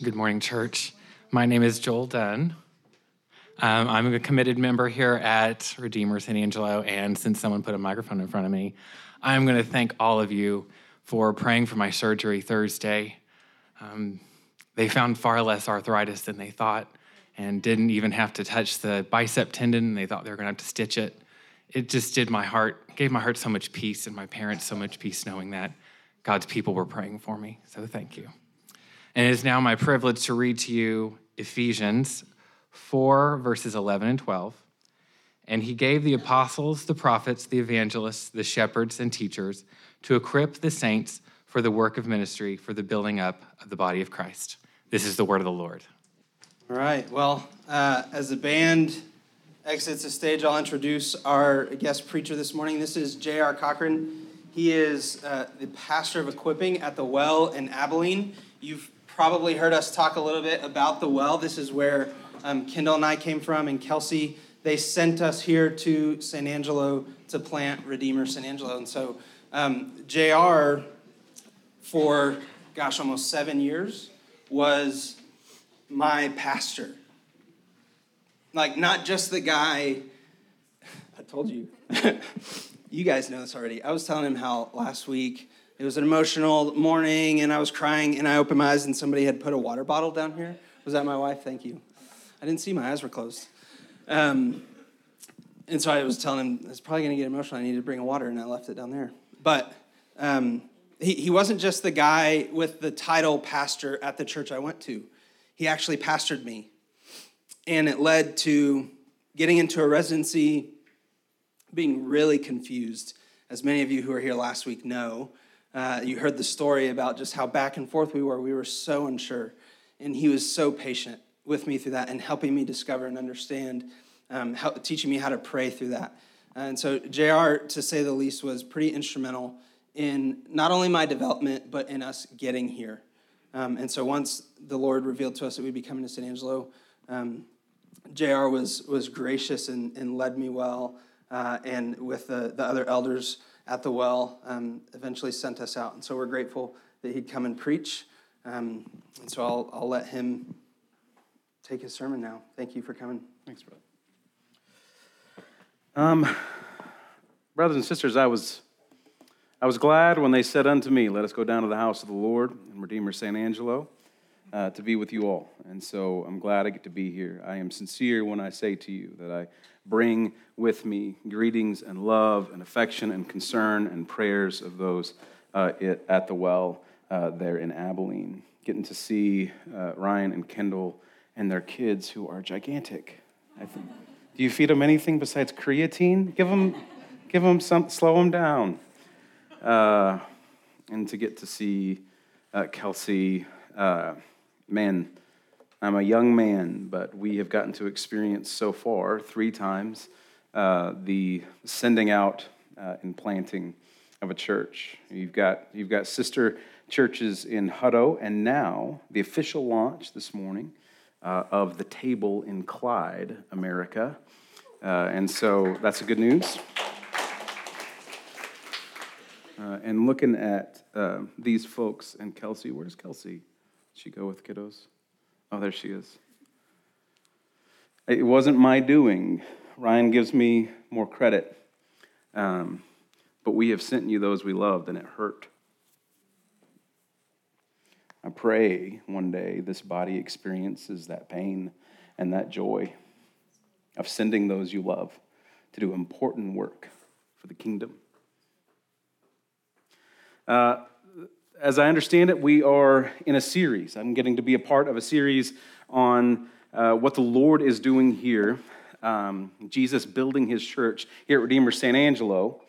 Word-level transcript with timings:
Good 0.00 0.14
morning, 0.14 0.38
church. 0.38 0.94
My 1.32 1.44
name 1.44 1.64
is 1.64 1.80
Joel 1.80 2.06
Dunn. 2.06 2.54
Um, 3.58 3.88
I'm 3.88 4.14
a 4.14 4.20
committed 4.20 4.56
member 4.56 4.88
here 4.88 5.14
at 5.14 5.74
Redeemer 5.76 6.20
San 6.20 6.36
Angelo, 6.36 6.82
and 6.82 7.18
since 7.18 7.40
someone 7.40 7.64
put 7.64 7.74
a 7.74 7.78
microphone 7.78 8.20
in 8.20 8.28
front 8.28 8.46
of 8.46 8.52
me, 8.52 8.76
I'm 9.24 9.44
going 9.44 9.56
to 9.56 9.64
thank 9.64 9.96
all 9.98 10.20
of 10.20 10.30
you 10.30 10.68
for 11.02 11.32
praying 11.32 11.66
for 11.66 11.74
my 11.74 11.90
surgery 11.90 12.40
Thursday. 12.40 13.16
Um, 13.80 14.20
they 14.76 14.88
found 14.88 15.18
far 15.18 15.42
less 15.42 15.68
arthritis 15.68 16.20
than 16.20 16.38
they 16.38 16.50
thought 16.50 16.86
and 17.36 17.60
didn't 17.60 17.90
even 17.90 18.12
have 18.12 18.32
to 18.34 18.44
touch 18.44 18.78
the 18.78 19.04
bicep 19.10 19.50
tendon. 19.50 19.94
They 19.94 20.06
thought 20.06 20.22
they 20.22 20.30
were 20.30 20.36
going 20.36 20.46
to 20.46 20.50
have 20.50 20.58
to 20.58 20.64
stitch 20.64 20.96
it. 20.96 21.20
It 21.70 21.88
just 21.88 22.14
did 22.14 22.30
my 22.30 22.44
heart, 22.44 22.94
gave 22.94 23.10
my 23.10 23.20
heart 23.20 23.36
so 23.36 23.48
much 23.48 23.72
peace, 23.72 24.06
and 24.06 24.14
my 24.14 24.26
parents 24.26 24.64
so 24.64 24.76
much 24.76 25.00
peace 25.00 25.26
knowing 25.26 25.50
that 25.50 25.72
God's 26.22 26.46
people 26.46 26.72
were 26.72 26.86
praying 26.86 27.18
for 27.18 27.36
me. 27.36 27.58
So 27.66 27.84
thank 27.84 28.16
you. 28.16 28.28
And 29.14 29.26
it 29.26 29.30
is 29.30 29.44
now 29.44 29.60
my 29.60 29.74
privilege 29.74 30.24
to 30.26 30.34
read 30.34 30.58
to 30.60 30.72
you 30.72 31.18
Ephesians 31.36 32.24
4, 32.70 33.38
verses 33.38 33.74
11 33.74 34.08
and 34.08 34.18
12. 34.18 34.54
And 35.46 35.62
he 35.62 35.74
gave 35.74 36.04
the 36.04 36.14
apostles, 36.14 36.84
the 36.84 36.94
prophets, 36.94 37.46
the 37.46 37.58
evangelists, 37.58 38.28
the 38.28 38.44
shepherds, 38.44 39.00
and 39.00 39.12
teachers 39.12 39.64
to 40.02 40.14
equip 40.14 40.60
the 40.60 40.70
saints 40.70 41.22
for 41.46 41.62
the 41.62 41.70
work 41.70 41.96
of 41.96 42.06
ministry, 42.06 42.56
for 42.56 42.74
the 42.74 42.82
building 42.82 43.18
up 43.18 43.42
of 43.62 43.70
the 43.70 43.76
body 43.76 44.02
of 44.02 44.10
Christ. 44.10 44.58
This 44.90 45.04
is 45.04 45.16
the 45.16 45.24
word 45.24 45.40
of 45.40 45.46
the 45.46 45.50
Lord. 45.50 45.82
All 46.70 46.76
right. 46.76 47.10
Well, 47.10 47.48
uh, 47.66 48.02
as 48.12 48.28
the 48.28 48.36
band 48.36 49.00
exits 49.64 50.02
the 50.02 50.10
stage, 50.10 50.44
I'll 50.44 50.58
introduce 50.58 51.14
our 51.24 51.64
guest 51.64 52.06
preacher 52.08 52.36
this 52.36 52.52
morning. 52.52 52.78
This 52.78 52.96
is 52.96 53.14
J.R. 53.14 53.54
Cochran. 53.54 54.26
He 54.52 54.72
is 54.72 55.24
uh, 55.24 55.48
the 55.58 55.66
pastor 55.68 56.20
of 56.20 56.28
equipping 56.28 56.82
at 56.82 56.96
the 56.96 57.04
Well 57.04 57.48
in 57.48 57.70
Abilene. 57.70 58.34
You've 58.60 58.90
probably 59.18 59.56
heard 59.56 59.72
us 59.72 59.92
talk 59.92 60.14
a 60.14 60.20
little 60.20 60.42
bit 60.42 60.62
about 60.62 61.00
the 61.00 61.08
well. 61.08 61.38
This 61.38 61.58
is 61.58 61.72
where 61.72 62.10
um, 62.44 62.66
Kendall 62.66 62.94
and 62.94 63.04
I 63.04 63.16
came 63.16 63.40
from, 63.40 63.66
and 63.66 63.80
Kelsey. 63.80 64.38
They 64.62 64.76
sent 64.76 65.20
us 65.20 65.40
here 65.40 65.68
to 65.70 66.20
San 66.20 66.46
Angelo 66.46 67.04
to 67.26 67.40
plant 67.40 67.84
Redeemer 67.84 68.26
San 68.26 68.44
Angelo. 68.44 68.76
And 68.76 68.86
so, 68.86 69.18
um, 69.52 70.04
JR, 70.06 70.84
for 71.82 72.36
gosh, 72.76 73.00
almost 73.00 73.28
seven 73.28 73.60
years, 73.60 74.10
was 74.50 75.16
my 75.90 76.28
pastor. 76.36 76.90
Like, 78.54 78.76
not 78.76 79.04
just 79.04 79.32
the 79.32 79.40
guy, 79.40 79.96
I 81.18 81.22
told 81.28 81.50
you. 81.50 81.66
you 82.88 83.02
guys 83.02 83.30
know 83.30 83.40
this 83.40 83.56
already. 83.56 83.82
I 83.82 83.90
was 83.90 84.06
telling 84.06 84.26
him 84.26 84.36
how 84.36 84.70
last 84.72 85.08
week 85.08 85.50
it 85.78 85.84
was 85.84 85.96
an 85.96 86.02
emotional 86.04 86.74
morning 86.74 87.40
and 87.40 87.52
I 87.52 87.58
was 87.58 87.70
crying 87.70 88.18
and 88.18 88.26
I 88.26 88.36
opened 88.36 88.58
my 88.58 88.70
eyes 88.72 88.84
and 88.84 88.96
somebody 88.96 89.24
had 89.24 89.38
put 89.38 89.52
a 89.52 89.58
water 89.58 89.84
bottle 89.84 90.10
down 90.10 90.36
here. 90.36 90.56
Was 90.84 90.94
that 90.94 91.04
my 91.04 91.16
wife? 91.16 91.44
Thank 91.44 91.64
you. 91.64 91.80
I 92.42 92.46
didn't 92.46 92.60
see 92.60 92.72
my 92.72 92.90
eyes 92.90 93.02
were 93.02 93.08
closed. 93.08 93.46
Um, 94.08 94.62
and 95.68 95.80
so 95.80 95.92
I 95.92 96.02
was 96.02 96.18
telling 96.18 96.40
him 96.58 96.70
it's 96.70 96.80
probably 96.80 97.02
going 97.02 97.10
to 97.10 97.16
get 97.16 97.26
emotional. 97.26 97.60
I 97.60 97.64
need 97.64 97.76
to 97.76 97.82
bring 97.82 97.98
a 97.98 98.04
water, 98.04 98.28
and 98.28 98.40
I 98.40 98.44
left 98.44 98.68
it 98.68 98.74
down 98.74 98.90
there. 98.90 99.10
But 99.42 99.72
um, 100.18 100.62
he, 100.98 101.14
he 101.14 101.30
wasn't 101.30 101.60
just 101.60 101.82
the 101.82 101.90
guy 101.90 102.48
with 102.52 102.80
the 102.80 102.90
title 102.90 103.38
pastor 103.38 104.02
at 104.02 104.16
the 104.16 104.24
church 104.24 104.50
I 104.50 104.58
went 104.58 104.80
to. 104.82 105.04
He 105.54 105.68
actually 105.68 105.98
pastored 105.98 106.42
me, 106.42 106.70
and 107.66 107.88
it 107.88 108.00
led 108.00 108.38
to 108.38 108.88
getting 109.36 109.58
into 109.58 109.82
a 109.82 109.86
residency, 109.86 110.70
being 111.74 112.06
really 112.06 112.38
confused. 112.38 113.16
As 113.50 113.62
many 113.62 113.82
of 113.82 113.92
you 113.92 114.02
who 114.02 114.12
were 114.12 114.20
here 114.20 114.34
last 114.34 114.64
week 114.64 114.84
know, 114.84 115.32
uh, 115.74 116.00
you 116.02 116.18
heard 116.18 116.36
the 116.36 116.44
story 116.44 116.88
about 116.88 117.16
just 117.16 117.34
how 117.34 117.46
back 117.46 117.76
and 117.76 117.88
forth 117.88 118.14
we 118.14 118.22
were. 118.22 118.40
We 118.40 118.52
were 118.52 118.64
so 118.64 119.06
unsure. 119.06 119.54
And 120.00 120.14
he 120.14 120.28
was 120.28 120.50
so 120.50 120.72
patient 120.72 121.20
with 121.44 121.66
me 121.66 121.78
through 121.78 121.92
that 121.92 122.08
and 122.08 122.20
helping 122.20 122.54
me 122.54 122.64
discover 122.64 123.06
and 123.06 123.18
understand, 123.18 123.90
um, 124.30 124.54
how, 124.54 124.70
teaching 124.70 125.10
me 125.10 125.18
how 125.18 125.28
to 125.28 125.38
pray 125.38 125.70
through 125.70 125.88
that. 125.88 126.16
And 126.54 126.78
so, 126.78 126.98
JR, 126.98 127.64
to 127.66 127.82
say 127.82 128.02
the 128.02 128.12
least, 128.12 128.42
was 128.42 128.62
pretty 128.62 128.88
instrumental 128.88 129.56
in 129.94 130.42
not 130.48 130.70
only 130.70 130.88
my 130.88 131.06
development, 131.06 131.70
but 131.70 131.88
in 131.88 132.02
us 132.02 132.26
getting 132.36 132.68
here. 132.68 133.02
Um, 133.54 133.76
and 133.76 133.90
so, 133.90 134.04
once 134.04 134.42
the 134.60 134.76
Lord 134.76 135.04
revealed 135.04 135.36
to 135.36 135.46
us 135.46 135.56
that 135.56 135.62
we'd 135.62 135.74
be 135.74 135.82
coming 135.82 136.02
to 136.02 136.08
San 136.08 136.24
Angelo, 136.24 136.68
um, 137.08 137.44
JR 138.12 138.48
was, 138.48 138.82
was 138.82 139.08
gracious 139.08 139.68
and, 139.68 139.96
and 139.96 140.16
led 140.16 140.38
me 140.38 140.48
well. 140.48 140.96
Uh, 141.30 141.58
and 141.64 141.98
with 142.00 142.26
the, 142.26 142.52
the 142.56 142.64
other 142.64 142.88
elders, 142.88 143.38
at 143.68 143.82
the 143.82 143.90
well 143.92 144.40
um, 144.44 144.80
eventually 144.94 145.30
sent 145.30 145.60
us 145.60 145.76
out. 145.76 145.94
And 145.94 146.02
so 146.02 146.16
we're 146.16 146.26
grateful 146.26 146.74
that 147.02 147.14
he'd 147.14 147.30
come 147.30 147.44
and 147.44 147.56
preach. 147.56 148.06
Um, 148.44 148.90
and 149.20 149.30
so 149.30 149.44
I'll, 149.44 149.70
I'll 149.72 149.88
let 149.88 150.06
him 150.06 150.54
take 151.62 151.82
his 151.82 151.94
sermon 151.94 152.20
now. 152.20 152.42
Thank 152.56 152.74
you 152.74 152.82
for 152.82 152.94
coming. 152.94 153.20
Thanks, 153.46 153.62
brother. 153.62 153.82
Um, 155.94 156.36
brothers 157.54 157.76
and 157.76 157.84
sisters, 157.84 158.16
I 158.16 158.26
was, 158.26 158.62
I 159.60 159.66
was 159.66 159.78
glad 159.78 160.18
when 160.18 160.30
they 160.30 160.42
said 160.42 160.66
unto 160.66 160.90
me, 160.90 161.08
Let 161.08 161.24
us 161.24 161.32
go 161.32 161.44
down 161.44 161.62
to 161.62 161.68
the 161.68 161.76
house 161.76 162.02
of 162.02 162.08
the 162.08 162.14
Lord 162.14 162.52
and 162.72 162.80
Redeemer 162.80 163.12
San 163.12 163.36
Angelo 163.36 163.88
uh, 164.52 164.70
to 164.70 164.82
be 164.82 164.96
with 164.96 165.12
you 165.12 165.22
all. 165.22 165.50
And 165.68 165.82
so 165.82 166.24
I'm 166.26 166.38
glad 166.38 166.66
I 166.66 166.70
get 166.70 166.84
to 166.84 166.90
be 166.90 167.10
here. 167.10 167.42
I 167.46 167.56
am 167.56 167.70
sincere 167.70 168.24
when 168.24 168.40
I 168.40 168.50
say 168.50 168.74
to 168.76 168.92
you 168.92 169.14
that 169.18 169.30
I 169.30 169.46
bring 169.86 170.32
with 170.56 170.84
me 170.84 171.16
greetings 171.28 171.82
and 171.82 172.04
love 172.04 172.50
and 172.52 172.62
affection 172.62 173.10
and 173.10 173.28
concern 173.28 173.86
and 173.86 174.06
prayers 174.06 174.60
of 174.60 174.78
those 174.78 175.14
uh, 175.54 175.72
it, 175.80 176.04
at 176.08 176.26
the 176.28 176.34
well 176.34 176.80
uh, 177.10 177.30
there 177.30 177.58
in 177.58 177.72
Abilene. 177.72 178.42
Getting 178.64 178.84
to 178.84 178.94
see 178.94 179.50
uh, 179.74 179.92
Ryan 179.96 180.32
and 180.32 180.46
Kendall 180.46 181.00
and 181.36 181.50
their 181.50 181.60
kids 181.60 182.10
who 182.10 182.28
are 182.28 182.42
gigantic. 182.42 183.20
Think, 183.58 183.86
do 184.36 184.42
you 184.42 184.50
feed 184.50 184.70
them 184.70 184.82
anything 184.82 185.18
besides 185.18 185.52
creatine? 185.52 186.34
Give 186.34 186.48
them, 186.48 186.74
give 187.28 187.42
them 187.42 187.60
some, 187.60 187.88
slow 187.88 188.16
them 188.16 188.30
down. 188.30 188.78
Uh, 189.62 190.18
and 190.90 191.08
to 191.08 191.16
get 191.16 191.38
to 191.38 191.46
see 191.46 192.00
uh, 192.52 192.64
Kelsey, 192.64 193.46
man, 194.68 195.08
I'm 195.80 195.96
a 195.96 196.02
young 196.02 196.34
man, 196.34 196.88
but 196.88 197.16
we 197.16 197.36
have 197.36 197.48
gotten 197.48 197.72
to 197.74 197.86
experience 197.86 198.50
so 198.50 198.72
far 198.72 199.20
three 199.20 199.50
times 199.50 200.08
uh, 200.54 200.94
the 201.04 201.42
sending 201.64 202.10
out 202.10 202.46
uh, 202.76 202.96
and 203.02 203.16
planting 203.16 203.74
of 204.20 204.30
a 204.30 204.34
church. 204.34 204.98
You've 205.10 205.32
got, 205.32 205.68
you've 205.72 205.88
got 205.88 206.06
sister 206.06 206.58
churches 206.88 207.44
in 207.44 207.70
Hutto, 207.70 208.18
and 208.20 208.44
now 208.44 209.00
the 209.10 209.20
official 209.20 209.66
launch 209.66 210.12
this 210.12 210.34
morning 210.34 210.72
uh, 211.22 211.44
of 211.50 211.78
the 211.78 211.84
table 211.84 212.42
in 212.42 212.62
Clyde, 212.62 213.36
America. 213.52 214.16
Uh, 214.82 215.10
and 215.12 215.30
so 215.30 215.76
that's 215.82 216.02
good 216.02 216.18
news. 216.18 216.58
Uh, 219.60 219.78
and 219.82 220.06
looking 220.06 220.34
at 220.34 220.82
uh, 220.94 221.18
these 221.38 221.66
folks 221.66 222.16
and 222.18 222.34
Kelsey, 222.34 222.70
where's 222.70 222.94
Kelsey? 222.94 223.40
She 223.98 224.10
go 224.10 224.26
with 224.26 224.44
kiddos? 224.44 224.86
Oh, 225.50 225.58
there 225.58 225.72
she 225.72 225.88
is. 225.88 226.18
It 228.06 228.22
wasn't 228.22 228.56
my 228.56 228.78
doing. 228.78 229.42
Ryan 229.76 230.12
gives 230.12 230.32
me 230.32 230.70
more 230.88 231.06
credit. 231.06 231.58
Um, 232.32 232.84
but 233.44 233.52
we 233.52 233.70
have 233.70 233.82
sent 233.82 234.08
you 234.08 234.20
those 234.20 234.44
we 234.44 234.52
loved, 234.52 234.88
and 234.88 234.96
it 234.96 235.04
hurt. 235.04 235.48
I 238.22 238.28
pray 238.28 239.00
one 239.06 239.32
day 239.32 239.58
this 239.58 239.82
body 239.82 240.16
experiences 240.16 241.08
that 241.08 241.28
pain 241.28 241.72
and 242.16 242.32
that 242.32 242.50
joy 242.50 242.92
of 243.96 244.06
sending 244.06 244.46
those 244.46 244.72
you 244.72 244.80
love 244.80 245.18
to 245.72 245.80
do 245.80 245.92
important 245.92 246.54
work 246.54 246.88
for 247.36 247.48
the 247.48 247.54
kingdom. 247.54 247.94
Uh, 250.46 250.84
as 251.60 251.78
I 251.78 251.88
understand 251.88 252.30
it, 252.30 252.40
we 252.40 252.62
are 252.62 253.10
in 253.26 253.34
a 253.34 253.40
series. 253.40 253.96
I'm 253.96 254.14
getting 254.14 254.36
to 254.36 254.42
be 254.42 254.54
a 254.54 254.58
part 254.58 254.88
of 254.88 254.96
a 254.96 255.00
series 255.00 255.54
on 255.88 256.48
uh, 256.72 256.92
what 256.92 257.14
the 257.14 257.20
Lord 257.20 257.62
is 257.62 257.80
doing 257.80 258.12
here. 258.12 258.58
Um, 259.02 259.50
Jesus 259.68 260.06
building 260.06 260.46
his 260.46 260.64
church 260.64 261.06
here 261.26 261.38
at 261.38 261.42
Redeemer 261.42 261.70
San 261.70 261.96
Angelo 261.96 262.60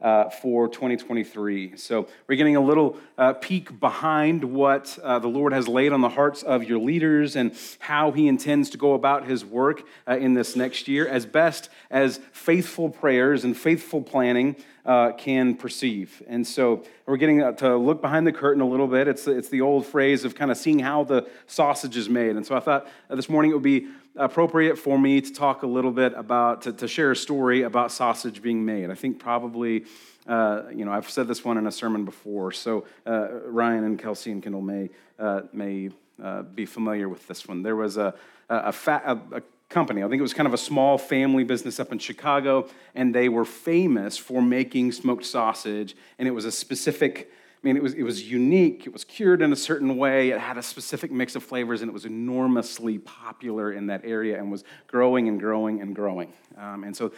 uh, 0.00 0.28
for 0.28 0.68
2023. 0.68 1.76
So 1.76 2.08
we're 2.26 2.36
getting 2.36 2.56
a 2.56 2.60
little 2.60 2.96
uh, 3.16 3.32
peek 3.34 3.80
behind 3.80 4.44
what 4.44 4.98
uh, 5.02 5.18
the 5.18 5.28
Lord 5.28 5.52
has 5.52 5.68
laid 5.68 5.92
on 5.92 6.00
the 6.00 6.08
hearts 6.08 6.42
of 6.42 6.64
your 6.64 6.78
leaders 6.78 7.36
and 7.36 7.54
how 7.78 8.12
He 8.12 8.28
intends 8.28 8.70
to 8.70 8.78
go 8.78 8.94
about 8.94 9.26
His 9.26 9.44
work 9.44 9.82
uh, 10.08 10.16
in 10.16 10.34
this 10.34 10.56
next 10.56 10.88
year 10.88 11.06
as 11.06 11.26
best 11.26 11.70
as 11.90 12.20
faithful 12.32 12.90
prayers 12.90 13.44
and 13.44 13.56
faithful 13.56 14.02
planning 14.02 14.56
uh, 14.84 15.12
can 15.12 15.56
perceive. 15.56 16.22
And 16.28 16.46
so 16.46 16.84
we're 17.06 17.16
getting 17.16 17.42
uh, 17.42 17.52
to 17.52 17.76
look 17.76 18.00
behind 18.00 18.26
the 18.26 18.32
curtain 18.32 18.62
a 18.62 18.68
little 18.68 18.86
bit. 18.86 19.08
It's, 19.08 19.26
it's 19.26 19.48
the 19.48 19.60
old 19.60 19.84
phrase 19.84 20.24
of 20.24 20.34
kind 20.34 20.50
of 20.50 20.56
seeing 20.56 20.78
how 20.78 21.02
the 21.02 21.28
sausage 21.46 21.96
is 21.96 22.08
made. 22.08 22.36
And 22.36 22.46
so 22.46 22.54
I 22.54 22.60
thought 22.60 22.86
this 23.10 23.28
morning 23.28 23.50
it 23.50 23.54
would 23.54 23.62
be 23.62 23.88
appropriate 24.16 24.78
for 24.78 24.98
me 24.98 25.20
to 25.20 25.32
talk 25.32 25.62
a 25.62 25.66
little 25.66 25.90
bit 25.90 26.12
about, 26.16 26.62
to, 26.62 26.72
to 26.72 26.88
share 26.88 27.10
a 27.10 27.16
story 27.16 27.62
about 27.62 27.92
sausage 27.92 28.42
being 28.42 28.64
made. 28.64 28.90
I 28.90 28.94
think 28.94 29.18
probably, 29.18 29.84
uh, 30.26 30.62
you 30.74 30.84
know, 30.84 30.92
I've 30.92 31.08
said 31.08 31.28
this 31.28 31.44
one 31.44 31.58
in 31.58 31.66
a 31.66 31.72
sermon 31.72 32.04
before, 32.04 32.52
so 32.52 32.86
uh, 33.06 33.28
Ryan 33.46 33.84
and 33.84 33.98
Kelsey 33.98 34.32
and 34.32 34.42
Kendall 34.42 34.62
may, 34.62 34.90
uh, 35.18 35.42
may 35.52 35.90
uh, 36.22 36.42
be 36.42 36.66
familiar 36.66 37.08
with 37.08 37.26
this 37.28 37.46
one. 37.46 37.62
There 37.62 37.76
was 37.76 37.96
a, 37.96 38.14
a, 38.48 38.72
fa- 38.72 39.02
a, 39.04 39.36
a 39.36 39.42
company, 39.68 40.02
I 40.02 40.08
think 40.08 40.20
it 40.20 40.22
was 40.22 40.34
kind 40.34 40.46
of 40.46 40.54
a 40.54 40.58
small 40.58 40.96
family 40.96 41.44
business 41.44 41.80
up 41.80 41.92
in 41.92 41.98
Chicago, 41.98 42.68
and 42.94 43.14
they 43.14 43.28
were 43.28 43.44
famous 43.44 44.16
for 44.16 44.40
making 44.40 44.92
smoked 44.92 45.26
sausage, 45.26 45.96
and 46.18 46.28
it 46.28 46.30
was 46.30 46.44
a 46.44 46.52
specific 46.52 47.32
I 47.62 47.66
mean, 47.66 47.76
it 47.76 47.82
was, 47.82 47.94
it 47.94 48.02
was 48.02 48.30
unique. 48.30 48.86
It 48.86 48.92
was 48.92 49.02
cured 49.02 49.42
in 49.42 49.52
a 49.52 49.56
certain 49.56 49.96
way. 49.96 50.30
It 50.30 50.38
had 50.38 50.58
a 50.58 50.62
specific 50.62 51.10
mix 51.10 51.34
of 51.36 51.42
flavors, 51.42 51.80
and 51.80 51.88
it 51.88 51.92
was 51.92 52.04
enormously 52.04 52.98
popular 52.98 53.72
in 53.72 53.86
that 53.86 54.02
area 54.04 54.38
and 54.38 54.50
was 54.52 54.62
growing 54.86 55.26
and 55.28 55.40
growing 55.40 55.80
and 55.80 55.94
growing. 55.94 56.32
Um, 56.56 56.84
and 56.84 56.96
so 56.96 57.12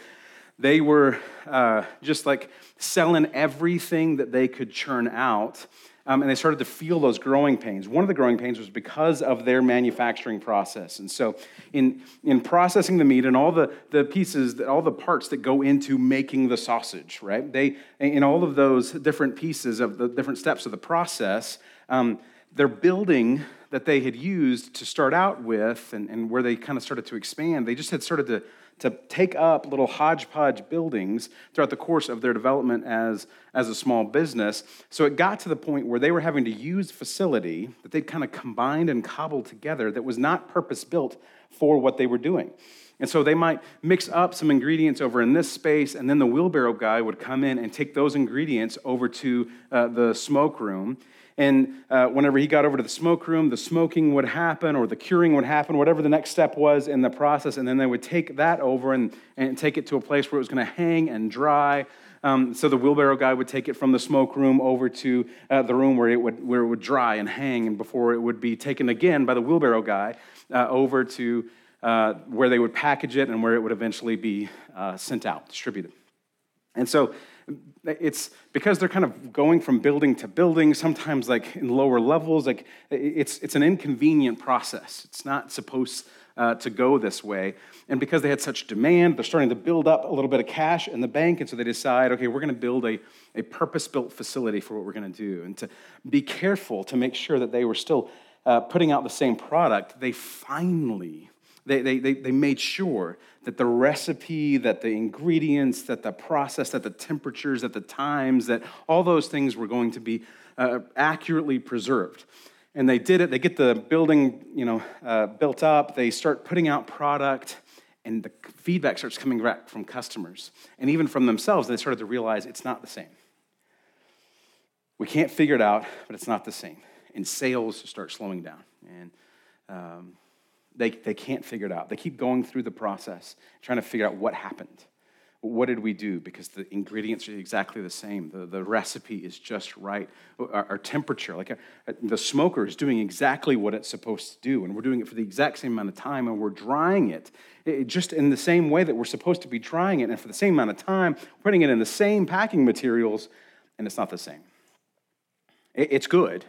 they 0.57 0.81
were 0.81 1.17
uh, 1.45 1.83
just 2.01 2.25
like 2.25 2.49
selling 2.77 3.27
everything 3.33 4.17
that 4.17 4.31
they 4.31 4.47
could 4.47 4.71
churn 4.71 5.07
out 5.07 5.65
um, 6.09 6.23
and 6.23 6.29
they 6.29 6.35
started 6.35 6.57
to 6.57 6.65
feel 6.65 6.99
those 6.99 7.19
growing 7.19 7.55
pains. 7.55 7.87
One 7.87 8.03
of 8.03 8.07
the 8.07 8.15
growing 8.15 8.39
pains 8.39 8.57
was 8.57 8.67
because 8.67 9.21
of 9.21 9.45
their 9.45 9.61
manufacturing 9.61 10.39
process. 10.39 10.97
And 10.97 11.09
so, 11.09 11.35
in, 11.71 12.01
in 12.23 12.41
processing 12.41 12.97
the 12.97 13.05
meat 13.05 13.25
and 13.25 13.37
all 13.37 13.51
the, 13.51 13.71
the 13.91 14.03
pieces, 14.03 14.55
that, 14.55 14.67
all 14.67 14.81
the 14.81 14.91
parts 14.91 15.27
that 15.27 15.37
go 15.37 15.61
into 15.61 15.99
making 15.99 16.49
the 16.49 16.57
sausage, 16.57 17.19
right? 17.21 17.53
They, 17.53 17.77
in 17.99 18.23
all 18.23 18.43
of 18.43 18.55
those 18.55 18.91
different 18.91 19.35
pieces 19.35 19.79
of 19.79 19.99
the 19.99 20.07
different 20.07 20.39
steps 20.39 20.65
of 20.65 20.71
the 20.71 20.79
process, 20.79 21.59
um, 21.89 22.17
their 22.55 22.67
building 22.67 23.43
that 23.69 23.85
they 23.85 23.99
had 23.99 24.15
used 24.15 24.73
to 24.77 24.87
start 24.87 25.13
out 25.13 25.43
with 25.43 25.93
and, 25.93 26.09
and 26.09 26.31
where 26.31 26.41
they 26.41 26.55
kind 26.55 26.75
of 26.75 26.81
started 26.81 27.05
to 27.05 27.17
expand, 27.17 27.67
they 27.67 27.75
just 27.75 27.91
had 27.91 28.01
started 28.01 28.25
to 28.25 28.41
to 28.79 28.91
take 29.09 29.35
up 29.35 29.65
little 29.65 29.87
hodgepodge 29.87 30.67
buildings 30.69 31.29
throughout 31.53 31.69
the 31.69 31.75
course 31.75 32.09
of 32.09 32.21
their 32.21 32.33
development 32.33 32.85
as, 32.85 33.27
as 33.53 33.69
a 33.69 33.75
small 33.75 34.03
business. 34.03 34.63
So 34.89 35.05
it 35.05 35.15
got 35.15 35.39
to 35.41 35.49
the 35.49 35.55
point 35.55 35.85
where 35.85 35.99
they 35.99 36.11
were 36.11 36.21
having 36.21 36.45
to 36.45 36.51
use 36.51 36.91
facility 36.91 37.69
that 37.83 37.91
they'd 37.91 38.07
kind 38.07 38.23
of 38.23 38.31
combined 38.31 38.89
and 38.89 39.03
cobbled 39.03 39.45
together 39.45 39.91
that 39.91 40.03
was 40.03 40.17
not 40.17 40.49
purpose 40.49 40.83
built 40.83 41.21
for 41.51 41.77
what 41.77 41.97
they 41.97 42.07
were 42.07 42.17
doing. 42.17 42.51
And 42.99 43.09
so 43.09 43.23
they 43.23 43.33
might 43.33 43.61
mix 43.81 44.09
up 44.09 44.33
some 44.33 44.51
ingredients 44.51 44.99
over 44.99 45.21
in 45.21 45.31
this 45.33 45.49
space, 45.49 45.95
and 45.95 46.09
then 46.09 46.19
the 46.19 46.25
wheelbarrow 46.25 46.73
guy 46.73 47.01
would 47.01 47.17
come 47.17 47.45
in 47.45 47.57
and 47.57 47.71
take 47.71 47.93
those 47.93 48.13
ingredients 48.13 48.77
over 48.83 49.07
to 49.07 49.49
uh, 49.71 49.87
the 49.87 50.13
smoke 50.13 50.59
room. 50.59 50.97
And 51.39 51.85
uh, 51.89 52.07
whenever 52.07 52.37
he 52.37 52.47
got 52.47 52.65
over 52.65 52.75
to 52.75 52.83
the 52.83 52.89
smoke 52.89 53.25
room, 53.25 53.49
the 53.49 53.55
smoking 53.55 54.13
would 54.13 54.25
happen 54.25 54.75
or 54.75 54.85
the 54.85 54.97
curing 54.97 55.33
would 55.35 55.45
happen, 55.45 55.77
whatever 55.77 56.01
the 56.01 56.09
next 56.09 56.31
step 56.31 56.57
was 56.57 56.89
in 56.89 57.01
the 57.01 57.09
process. 57.09 57.55
And 57.55 57.65
then 57.65 57.77
they 57.77 57.85
would 57.85 58.03
take 58.03 58.35
that 58.35 58.59
over 58.59 58.93
and, 58.93 59.15
and 59.37 59.57
take 59.57 59.77
it 59.77 59.87
to 59.87 59.95
a 59.95 60.01
place 60.01 60.29
where 60.29 60.37
it 60.37 60.41
was 60.41 60.49
going 60.49 60.65
to 60.65 60.71
hang 60.73 61.09
and 61.09 61.31
dry. 61.31 61.85
Um, 62.23 62.53
so 62.53 62.67
the 62.67 62.75
wheelbarrow 62.75 63.15
guy 63.15 63.33
would 63.33 63.47
take 63.47 63.69
it 63.69 63.75
from 63.75 63.93
the 63.93 63.99
smoke 63.99 64.35
room 64.35 64.59
over 64.59 64.89
to 64.89 65.29
uh, 65.49 65.61
the 65.61 65.73
room 65.73 65.95
where 65.95 66.09
it, 66.09 66.17
would, 66.17 66.45
where 66.45 66.59
it 66.59 66.67
would 66.67 66.81
dry 66.81 67.15
and 67.15 67.29
hang, 67.29 67.67
and 67.67 67.77
before 67.77 68.13
it 68.13 68.19
would 68.19 68.41
be 68.41 68.57
taken 68.57 68.89
again 68.89 69.25
by 69.25 69.33
the 69.33 69.41
wheelbarrow 69.41 69.81
guy 69.81 70.15
uh, 70.53 70.67
over 70.67 71.05
to 71.05 71.45
uh, 71.81 72.15
where 72.27 72.49
they 72.49 72.59
would 72.59 72.73
package 72.73 73.15
it 73.15 73.29
and 73.29 73.41
where 73.41 73.55
it 73.55 73.59
would 73.59 73.71
eventually 73.71 74.17
be 74.17 74.49
uh, 74.75 74.97
sent 74.97 75.25
out, 75.25 75.47
distributed. 75.47 75.93
And 76.75 76.89
so 76.89 77.13
it's 77.85 78.31
because 78.53 78.79
they're 78.79 78.89
kind 78.89 79.05
of 79.05 79.31
going 79.33 79.61
from 79.61 79.79
building 79.79 80.15
to 80.15 80.27
building, 80.27 80.73
sometimes 80.73 81.29
like 81.29 81.55
in 81.55 81.69
lower 81.69 81.99
levels, 81.99 82.45
like 82.45 82.65
it's, 82.89 83.39
it's 83.39 83.55
an 83.55 83.63
inconvenient 83.63 84.39
process. 84.39 85.05
It's 85.05 85.25
not 85.25 85.51
supposed 85.51 86.07
uh, 86.37 86.55
to 86.55 86.69
go 86.69 86.97
this 86.97 87.23
way. 87.23 87.55
And 87.89 87.99
because 87.99 88.21
they 88.21 88.29
had 88.29 88.41
such 88.41 88.67
demand, 88.67 89.17
they're 89.17 89.25
starting 89.25 89.49
to 89.49 89.55
build 89.55 89.87
up 89.87 90.05
a 90.05 90.07
little 90.07 90.29
bit 90.29 90.39
of 90.39 90.47
cash 90.47 90.87
in 90.87 91.01
the 91.01 91.07
bank. 91.07 91.41
And 91.41 91.49
so 91.49 91.55
they 91.55 91.63
decide, 91.63 92.11
okay, 92.13 92.27
we're 92.27 92.39
going 92.39 92.53
to 92.53 92.59
build 92.59 92.85
a, 92.85 92.99
a 93.35 93.41
purpose 93.41 93.87
built 93.87 94.13
facility 94.13 94.61
for 94.61 94.75
what 94.75 94.85
we're 94.85 94.93
going 94.93 95.11
to 95.11 95.17
do. 95.17 95.43
And 95.43 95.57
to 95.57 95.69
be 96.09 96.21
careful 96.21 96.83
to 96.85 96.95
make 96.95 97.13
sure 97.13 97.39
that 97.39 97.51
they 97.51 97.65
were 97.65 97.75
still 97.75 98.09
uh, 98.45 98.61
putting 98.61 98.91
out 98.91 99.03
the 99.03 99.09
same 99.09 99.35
product, 99.35 99.99
they 99.99 100.11
finally 100.11 101.29
they, 101.65 101.81
they, 101.81 101.99
they, 101.99 102.13
they 102.13 102.31
made 102.31 102.59
sure 102.59 103.17
that 103.43 103.57
the 103.57 103.65
recipe, 103.65 104.57
that 104.57 104.81
the 104.81 104.89
ingredients, 104.89 105.83
that 105.83 106.03
the 106.03 106.11
process, 106.11 106.69
that 106.71 106.83
the 106.83 106.89
temperatures, 106.89 107.61
that 107.61 107.73
the 107.73 107.81
times, 107.81 108.47
that 108.47 108.63
all 108.87 109.03
those 109.03 109.27
things 109.27 109.55
were 109.55 109.67
going 109.67 109.91
to 109.91 109.99
be 109.99 110.23
uh, 110.57 110.79
accurately 110.95 111.59
preserved. 111.59 112.25
And 112.75 112.87
they 112.87 112.99
did 112.99 113.21
it. 113.21 113.31
They 113.31 113.39
get 113.39 113.57
the 113.57 113.75
building, 113.75 114.45
you 114.53 114.65
know, 114.65 114.83
uh, 115.03 115.27
built 115.27 115.63
up. 115.63 115.95
They 115.95 116.11
start 116.11 116.45
putting 116.45 116.67
out 116.67 116.85
product, 116.85 117.57
and 118.05 118.23
the 118.23 118.31
feedback 118.55 118.97
starts 118.97 119.17
coming 119.17 119.41
back 119.41 119.69
from 119.69 119.83
customers 119.83 120.51
and 120.77 120.89
even 120.89 121.07
from 121.07 121.25
themselves. 121.25 121.67
They 121.67 121.77
started 121.77 121.99
to 121.99 122.05
realize 122.05 122.45
it's 122.45 122.63
not 122.63 122.81
the 122.81 122.87
same. 122.87 123.09
We 124.97 125.07
can't 125.07 125.31
figure 125.31 125.55
it 125.55 125.61
out, 125.61 125.85
but 126.07 126.15
it's 126.15 126.27
not 126.27 126.45
the 126.45 126.51
same. 126.51 126.77
And 127.15 127.27
sales 127.27 127.77
start 127.89 128.11
slowing 128.11 128.43
down. 128.43 128.63
And 128.87 129.11
um, 129.69 130.13
they, 130.79 130.91
they 130.91 131.13
can't 131.13 131.43
figure 131.43 131.65
it 131.65 131.73
out. 131.73 131.89
They 131.89 131.97
keep 131.97 132.15
going 132.15 132.43
through 132.43 132.63
the 132.63 132.71
process, 132.71 133.35
trying 133.61 133.75
to 133.75 133.81
figure 133.81 134.07
out 134.07 134.15
what 134.15 134.33
happened. 134.33 134.85
What 135.41 135.67
did 135.67 135.79
we 135.79 135.93
do? 135.93 136.21
Because 136.21 136.47
the 136.47 136.73
ingredients 136.73 137.27
are 137.27 137.37
exactly 137.37 137.81
the 137.81 137.89
same. 137.89 138.29
The, 138.29 138.45
the 138.45 138.63
recipe 138.63 139.17
is 139.17 139.37
just 139.37 139.75
right. 139.75 140.09
Our, 140.39 140.65
our 140.69 140.77
temperature, 140.77 141.35
like 141.35 141.49
a, 141.49 141.57
uh, 141.87 141.93
the 142.01 142.17
smoker 142.17 142.65
is 142.65 142.77
doing 142.77 142.99
exactly 142.99 143.57
what 143.57 143.73
it's 143.73 143.89
supposed 143.89 144.33
to 144.33 144.41
do. 144.41 144.63
And 144.63 144.73
we're 144.73 144.81
doing 144.81 145.01
it 145.01 145.07
for 145.07 145.15
the 145.15 145.21
exact 145.21 145.59
same 145.59 145.73
amount 145.73 145.89
of 145.89 145.95
time. 145.95 146.29
And 146.29 146.39
we're 146.39 146.49
drying 146.49 147.09
it, 147.09 147.31
it 147.65 147.87
just 147.87 148.13
in 148.13 148.29
the 148.29 148.37
same 148.37 148.69
way 148.69 148.85
that 148.85 148.95
we're 148.95 149.05
supposed 149.05 149.41
to 149.41 149.49
be 149.49 149.59
drying 149.59 149.99
it. 149.99 150.09
And 150.09 150.19
for 150.19 150.29
the 150.29 150.33
same 150.33 150.53
amount 150.53 150.71
of 150.71 150.77
time, 150.77 151.17
putting 151.43 151.61
it 151.61 151.69
in 151.69 151.79
the 151.79 151.85
same 151.85 152.25
packing 152.25 152.63
materials, 152.63 153.27
and 153.77 153.85
it's 153.85 153.97
not 153.97 154.09
the 154.09 154.17
same. 154.17 154.41
It, 155.73 155.89
it's 155.91 156.07
good, 156.07 156.45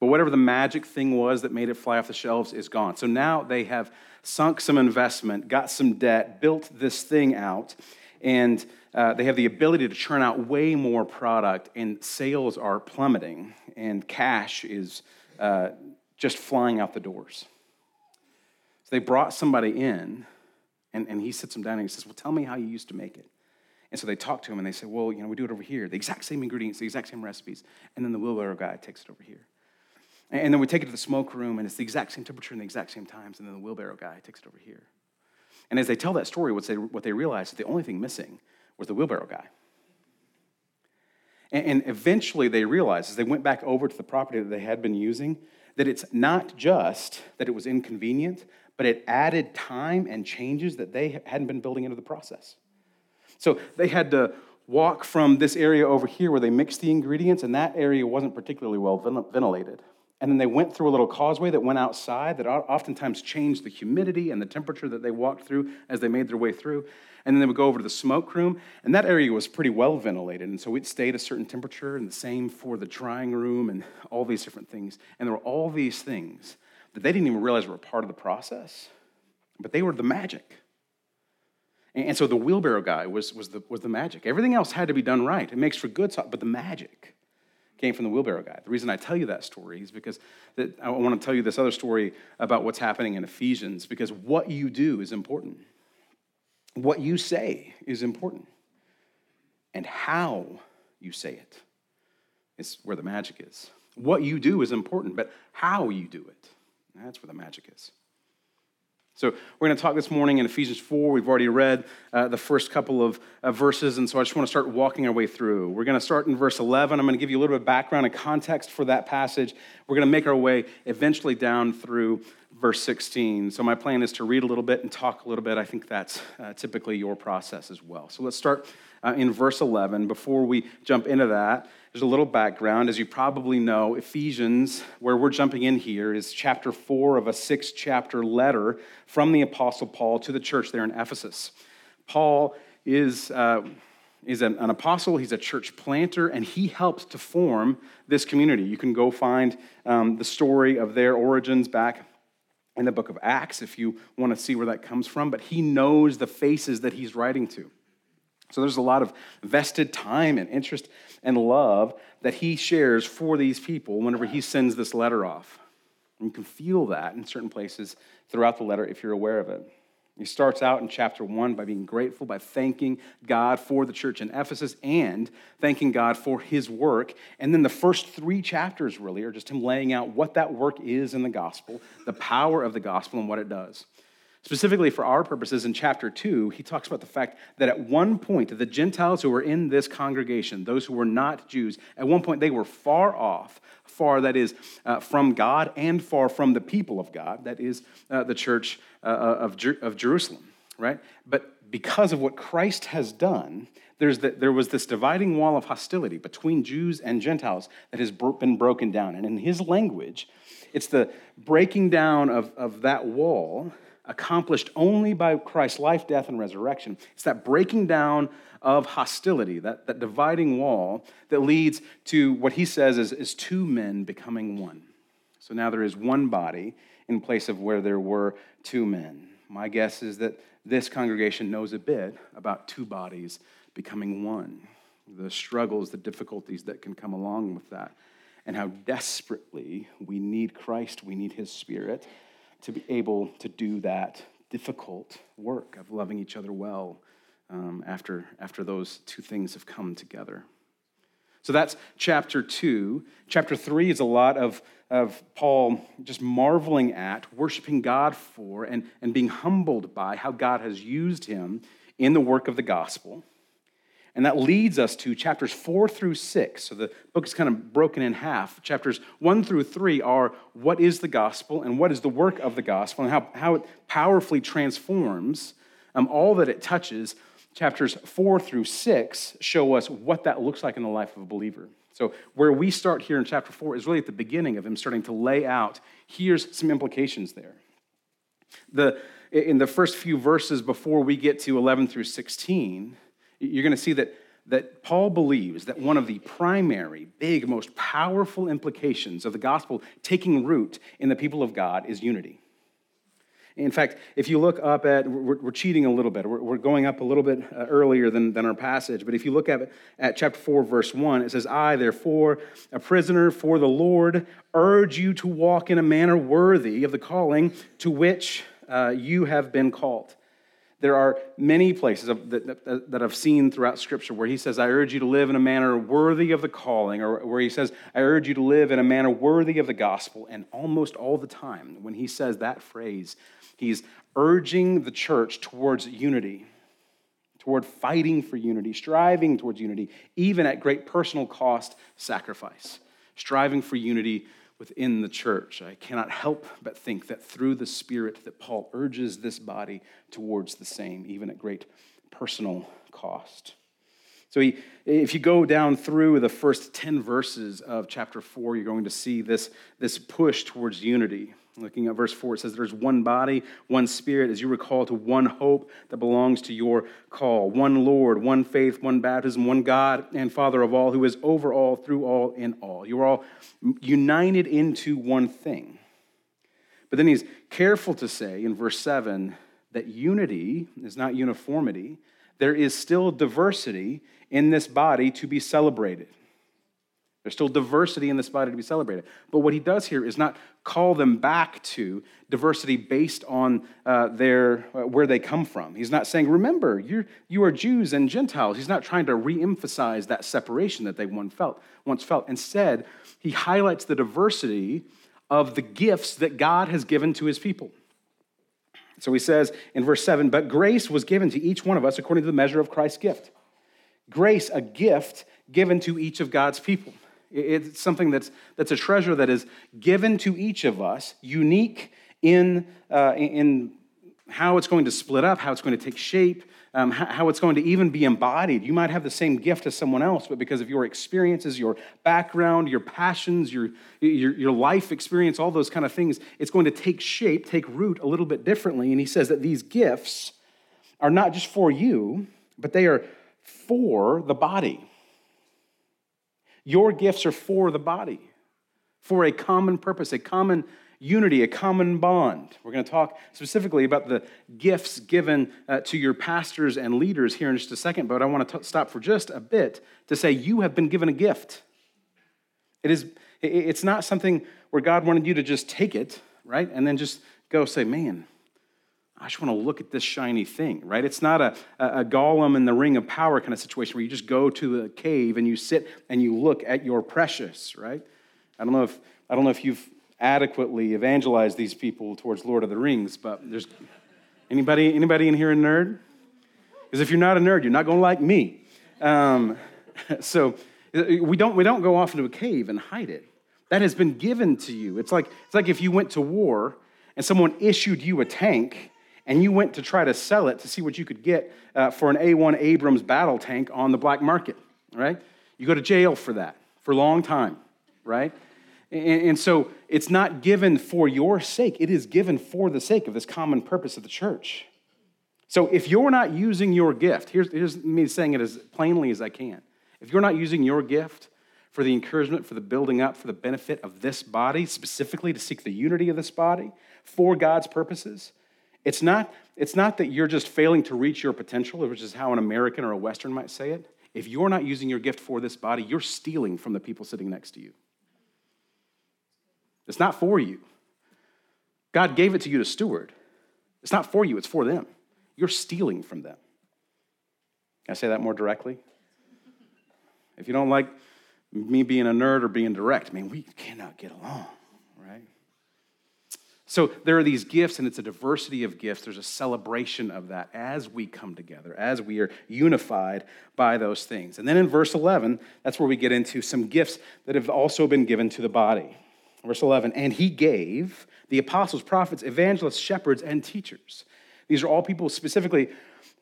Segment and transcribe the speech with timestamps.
[0.00, 2.96] but whatever the magic thing was that made it fly off the shelves is gone.
[2.96, 3.90] So now they have
[4.22, 7.74] sunk some investment, got some debt, built this thing out,
[8.20, 8.64] and
[8.94, 13.54] uh, they have the ability to churn out way more product, and sales are plummeting,
[13.76, 15.02] and cash is
[15.38, 15.70] uh,
[16.16, 17.44] just flying out the doors.
[18.84, 20.26] So they brought somebody in,
[20.92, 22.88] and, and he sits them down and he says, Well, tell me how you used
[22.88, 23.26] to make it.
[23.90, 25.50] And so they talk to him and they say, Well, you know, we do it
[25.50, 27.64] over here, the exact same ingredients, the exact same recipes.
[27.96, 29.46] And then the wheelbarrow guy takes it over here.
[30.30, 32.52] And then we take it to the smoke room, and it's the exact same temperature
[32.52, 33.38] and the exact same times.
[33.38, 34.82] And then the wheelbarrow guy takes it over here.
[35.70, 38.00] And as they tell that story, what they, what they realize is the only thing
[38.00, 38.40] missing
[38.76, 39.46] was the wheelbarrow guy.
[41.52, 44.60] And, and eventually they realized, as they went back over to the property that they
[44.60, 45.38] had been using,
[45.76, 48.44] that it's not just that it was inconvenient,
[48.76, 52.56] but it added time and changes that they hadn't been building into the process.
[53.38, 54.32] So they had to
[54.66, 58.34] walk from this area over here where they mixed the ingredients, and that area wasn't
[58.34, 59.82] particularly well ventilated.
[60.20, 63.70] And then they went through a little causeway that went outside that oftentimes changed the
[63.70, 66.86] humidity and the temperature that they walked through as they made their way through.
[67.26, 69.68] And then they would go over to the smoke room, and that area was pretty
[69.68, 70.48] well ventilated.
[70.48, 73.82] And so it stayed a certain temperature, and the same for the drying room and
[74.10, 74.98] all these different things.
[75.18, 76.56] And there were all these things
[76.94, 78.88] that they didn't even realize were part of the process,
[79.58, 80.62] but they were the magic.
[81.96, 84.24] And so the wheelbarrow guy was, was, the, was the magic.
[84.24, 85.50] Everything else had to be done right.
[85.50, 87.16] It makes for good, but the magic
[87.78, 88.58] came from the wheelbarrow guy.
[88.64, 90.18] The reason I tell you that story is because
[90.82, 94.50] I want to tell you this other story about what's happening in Ephesians, because what
[94.50, 95.58] you do is important.
[96.74, 98.46] What you say is important.
[99.74, 100.46] And how
[101.00, 101.60] you say it
[102.56, 103.70] is where the magic is.
[103.94, 106.48] What you do is important, but how you do it,
[106.94, 107.90] that's where the magic is.
[109.18, 111.10] So, we're going to talk this morning in Ephesians 4.
[111.10, 114.46] We've already read uh, the first couple of uh, verses, and so I just want
[114.46, 115.70] to start walking our way through.
[115.70, 117.00] We're going to start in verse 11.
[117.00, 119.54] I'm going to give you a little bit of background and context for that passage.
[119.86, 122.24] We're going to make our way eventually down through
[122.60, 123.52] verse 16.
[123.52, 125.56] So, my plan is to read a little bit and talk a little bit.
[125.56, 128.10] I think that's uh, typically your process as well.
[128.10, 128.66] So, let's start
[129.02, 130.08] uh, in verse 11.
[130.08, 132.90] Before we jump into that, there's a little background.
[132.90, 137.32] As you probably know, Ephesians, where we're jumping in here, is chapter four of a
[137.32, 141.52] six chapter letter from the Apostle Paul to the church there in Ephesus.
[142.06, 143.62] Paul is, uh,
[144.26, 148.64] is an, an, apostle, he's a church planter, and he helped to form this community.
[148.64, 152.06] You can go find um, the story of their origins back
[152.76, 155.40] in the book of Acts if you want to see where that comes from, but
[155.40, 157.70] he knows the faces that he's writing to.
[158.52, 159.12] So there's a lot of
[159.42, 160.88] vested time and interest
[161.26, 161.92] and love
[162.22, 165.58] that he shares for these people whenever he sends this letter off.
[166.18, 167.96] And you can feel that in certain places
[168.30, 169.70] throughout the letter if you're aware of it.
[170.18, 174.22] He starts out in chapter one by being grateful, by thanking God for the church
[174.22, 175.30] in Ephesus and
[175.60, 177.12] thanking God for his work.
[177.38, 180.80] And then the first three chapters really are just him laying out what that work
[180.80, 183.84] is in the gospel, the power of the gospel, and what it does.
[184.46, 188.16] Specifically for our purposes, in chapter 2, he talks about the fact that at one
[188.16, 192.22] point, the Gentiles who were in this congregation, those who were not Jews, at one
[192.22, 196.60] point they were far off, far, that is, uh, from God and far from the
[196.60, 200.44] people of God, that is, uh, the church uh, of, Jer- of Jerusalem,
[200.78, 201.00] right?
[201.26, 203.66] But because of what Christ has done,
[203.98, 208.12] there's the, there was this dividing wall of hostility between Jews and Gentiles that has
[208.12, 209.16] been broken down.
[209.16, 210.28] And in his language,
[210.72, 213.72] it's the breaking down of, of that wall
[214.06, 216.96] accomplished only by Christ's life, death, and resurrection.
[217.12, 218.28] It's that breaking down
[218.62, 223.66] of hostility, that, that dividing wall that leads to what he says is, is two
[223.66, 224.82] men becoming one.
[225.38, 226.74] So now there is one body
[227.08, 229.28] in place of where there were two men.
[229.48, 233.38] My guess is that this congregation knows a bit about two bodies
[233.74, 234.66] becoming one,
[235.16, 237.92] the struggles, the difficulties that can come along with that,
[238.46, 242.06] and how desperately we need Christ, we need his spirit
[242.62, 247.00] to be able to do that difficult work of loving each other well
[247.50, 250.44] um, after, after those two things have come together.
[251.42, 253.04] So that's chapter two.
[253.28, 254.60] Chapter three is a lot of,
[254.90, 260.60] of Paul just marveling at, worshiping God for, and, and being humbled by how God
[260.60, 261.62] has used him
[261.98, 263.22] in the work of the gospel.
[264.16, 266.64] And that leads us to chapters four through six.
[266.64, 268.62] So the book is kind of broken in half.
[268.62, 272.56] Chapters one through three are what is the gospel and what is the work of
[272.56, 275.52] the gospel and how, how it powerfully transforms
[275.94, 277.14] um, all that it touches.
[277.54, 281.26] Chapters four through six show us what that looks like in the life of a
[281.26, 281.68] believer.
[281.92, 284.76] So, where we start here in chapter four is really at the beginning of him
[284.76, 287.54] starting to lay out here's some implications there.
[288.72, 288.98] The,
[289.30, 292.96] in the first few verses before we get to 11 through 16,
[293.40, 294.14] you're going to see that,
[294.46, 299.82] that Paul believes that one of the primary, big, most powerful implications of the gospel
[300.02, 302.40] taking root in the people of God is unity.
[303.56, 306.26] In fact, if you look up at, we're, we're cheating a little bit.
[306.26, 309.06] We're, we're, going up a little bit uh, earlier than, than our passage.
[309.06, 312.38] But if you look at, at chapter 4, verse 1, it says, I, therefore,
[312.70, 316.98] a prisoner for the Lord, urge you to walk in a manner worthy of the
[316.98, 320.14] calling to which uh, you have been called.
[320.86, 325.00] There are many places that, I've seen throughout Scripture where he says, I urge you
[325.00, 328.28] to live in a manner worthy of the calling, or where he says, I urge
[328.28, 330.28] you to live in a manner worthy of the gospel.
[330.30, 333.16] And almost all the time, when he says that phrase,
[333.56, 333.82] he's
[334.14, 336.46] urging the church towards unity,
[337.40, 342.78] toward fighting for unity, striving towards unity, even at great personal cost, sacrifice,
[343.16, 344.26] striving for unity
[344.58, 345.62] within the church.
[345.62, 350.54] I cannot help but think that through the Spirit that Paul urges this body towards
[350.54, 351.66] the same, even at great
[352.10, 353.54] personal cost.
[354.30, 358.64] So he, if you go down through the first 10 verses of chapter 4, you're
[358.64, 361.34] going to see this, this push towards unity.
[361.58, 364.94] Looking at verse 4, it says, There's one body, one spirit, as you recall, to
[364.94, 367.50] one hope that belongs to your call.
[367.50, 371.54] One Lord, one faith, one baptism, one God and Father of all, who is over
[371.54, 372.86] all, through all, in all.
[372.86, 373.24] You are all
[373.80, 375.78] united into one thing.
[376.90, 379.34] But then he's careful to say in verse 7
[379.72, 381.96] that unity is not uniformity.
[382.38, 386.08] There is still diversity in this body to be celebrated.
[387.26, 389.02] There's still diversity in this body to be celebrated.
[389.32, 394.06] But what he does here is not call them back to diversity based on uh,
[394.10, 395.74] their, uh, where they come from.
[395.74, 398.58] He's not saying, remember, you're, you are Jews and Gentiles.
[398.58, 402.28] He's not trying to reemphasize that separation that they once felt, once felt.
[402.28, 402.86] Instead,
[403.18, 404.84] he highlights the diversity
[405.28, 407.72] of the gifts that God has given to his people.
[409.00, 411.98] So he says in verse 7 But grace was given to each one of us
[411.98, 413.32] according to the measure of Christ's gift.
[414.10, 416.92] Grace, a gift given to each of God's people.
[417.30, 419.46] It's something that's, that's a treasure that is
[419.78, 421.92] given to each of us, unique
[422.22, 423.72] in, uh, in
[424.28, 427.40] how it's going to split up, how it's going to take shape, um, how it's
[427.40, 428.62] going to even be embodied.
[428.62, 431.76] You might have the same gift as someone else, but because of your experiences, your
[432.04, 436.66] background, your passions, your, your, your life experience, all those kind of things, it's going
[436.66, 438.90] to take shape, take root a little bit differently.
[438.90, 440.32] And he says that these gifts
[441.00, 442.26] are not just for you,
[442.58, 443.04] but they are
[443.42, 444.86] for the body.
[446.66, 448.18] Your gifts are for the body,
[449.00, 450.64] for a common purpose, a common
[450.98, 452.58] unity, a common bond.
[452.64, 454.24] We're going to talk specifically about the
[454.58, 458.24] gifts given uh, to your pastors and leaders here in just a second, but I
[458.24, 461.12] want to t- stop for just a bit to say you have been given a
[461.12, 461.62] gift.
[462.82, 463.06] It is,
[463.40, 467.20] it's not something where God wanted you to just take it, right, and then just
[467.48, 468.26] go say, man,
[469.18, 471.04] I just want to look at this shiny thing, right?
[471.04, 474.10] It's not a, a Gollum in the ring of power kind of situation where you
[474.10, 478.02] just go to the cave and you sit and you look at your precious, right?
[478.58, 478.98] I don't know if
[479.30, 479.88] I don't know if you've
[480.20, 483.66] adequately evangelized these people towards Lord of the Rings, but there's
[484.50, 485.98] anybody anybody in here a nerd?
[486.84, 488.64] Because if you're not a nerd, you're not going to like me.
[489.00, 489.56] Um,
[490.20, 490.56] so
[490.92, 493.24] we don't we don't go off into a cave and hide it.
[493.70, 494.98] That has been given to you.
[494.98, 496.76] It's like it's like if you went to war
[497.16, 498.90] and someone issued you a tank
[499.26, 501.90] and you went to try to sell it to see what you could get uh,
[501.90, 504.56] for an A1 Abrams battle tank on the black market,
[504.94, 505.20] right?
[505.58, 507.56] You go to jail for that for a long time,
[508.04, 508.32] right?
[508.92, 513.14] And, so it's not given for your sake, it is given for the sake of
[513.14, 514.66] this common purpose of the church.
[515.48, 519.20] So if you're not using your gift, here's, here's me saying it as plainly as
[519.20, 519.62] I can.
[520.00, 521.28] If you're not using your gift
[521.72, 525.40] for the encouragement, for the building up, for the benefit of this body, specifically to
[525.40, 526.70] seek the unity of this body
[527.04, 528.32] for God's purposes,
[528.86, 532.32] it's not, it's not that you're just failing to reach your potential, which is how
[532.32, 533.90] an American or a Western might say it.
[534.14, 537.28] If you're not using your gift for this body, you're stealing from the people sitting
[537.28, 537.72] next to you.
[539.88, 540.60] It's not for you.
[541.90, 543.10] God gave it to you to steward.
[543.82, 544.86] It's not for you, it's for them.
[545.34, 546.36] You're stealing from them.
[547.86, 548.78] Can I say that more directly?
[550.36, 550.88] If you don't like
[551.52, 554.46] me being a nerd or being direct, I mean, we cannot get along,
[554.96, 555.22] right?
[556.68, 559.02] So there are these gifts, and it's a diversity of gifts.
[559.02, 563.24] There's a celebration of that as we come together, as we are unified
[563.54, 564.40] by those things.
[564.40, 567.86] And then in verse 11, that's where we get into some gifts that have also
[567.86, 568.96] been given to the body.
[569.44, 574.04] Verse 11, and he gave the apostles, prophets, evangelists, shepherds, and teachers.
[574.48, 575.68] These are all people specifically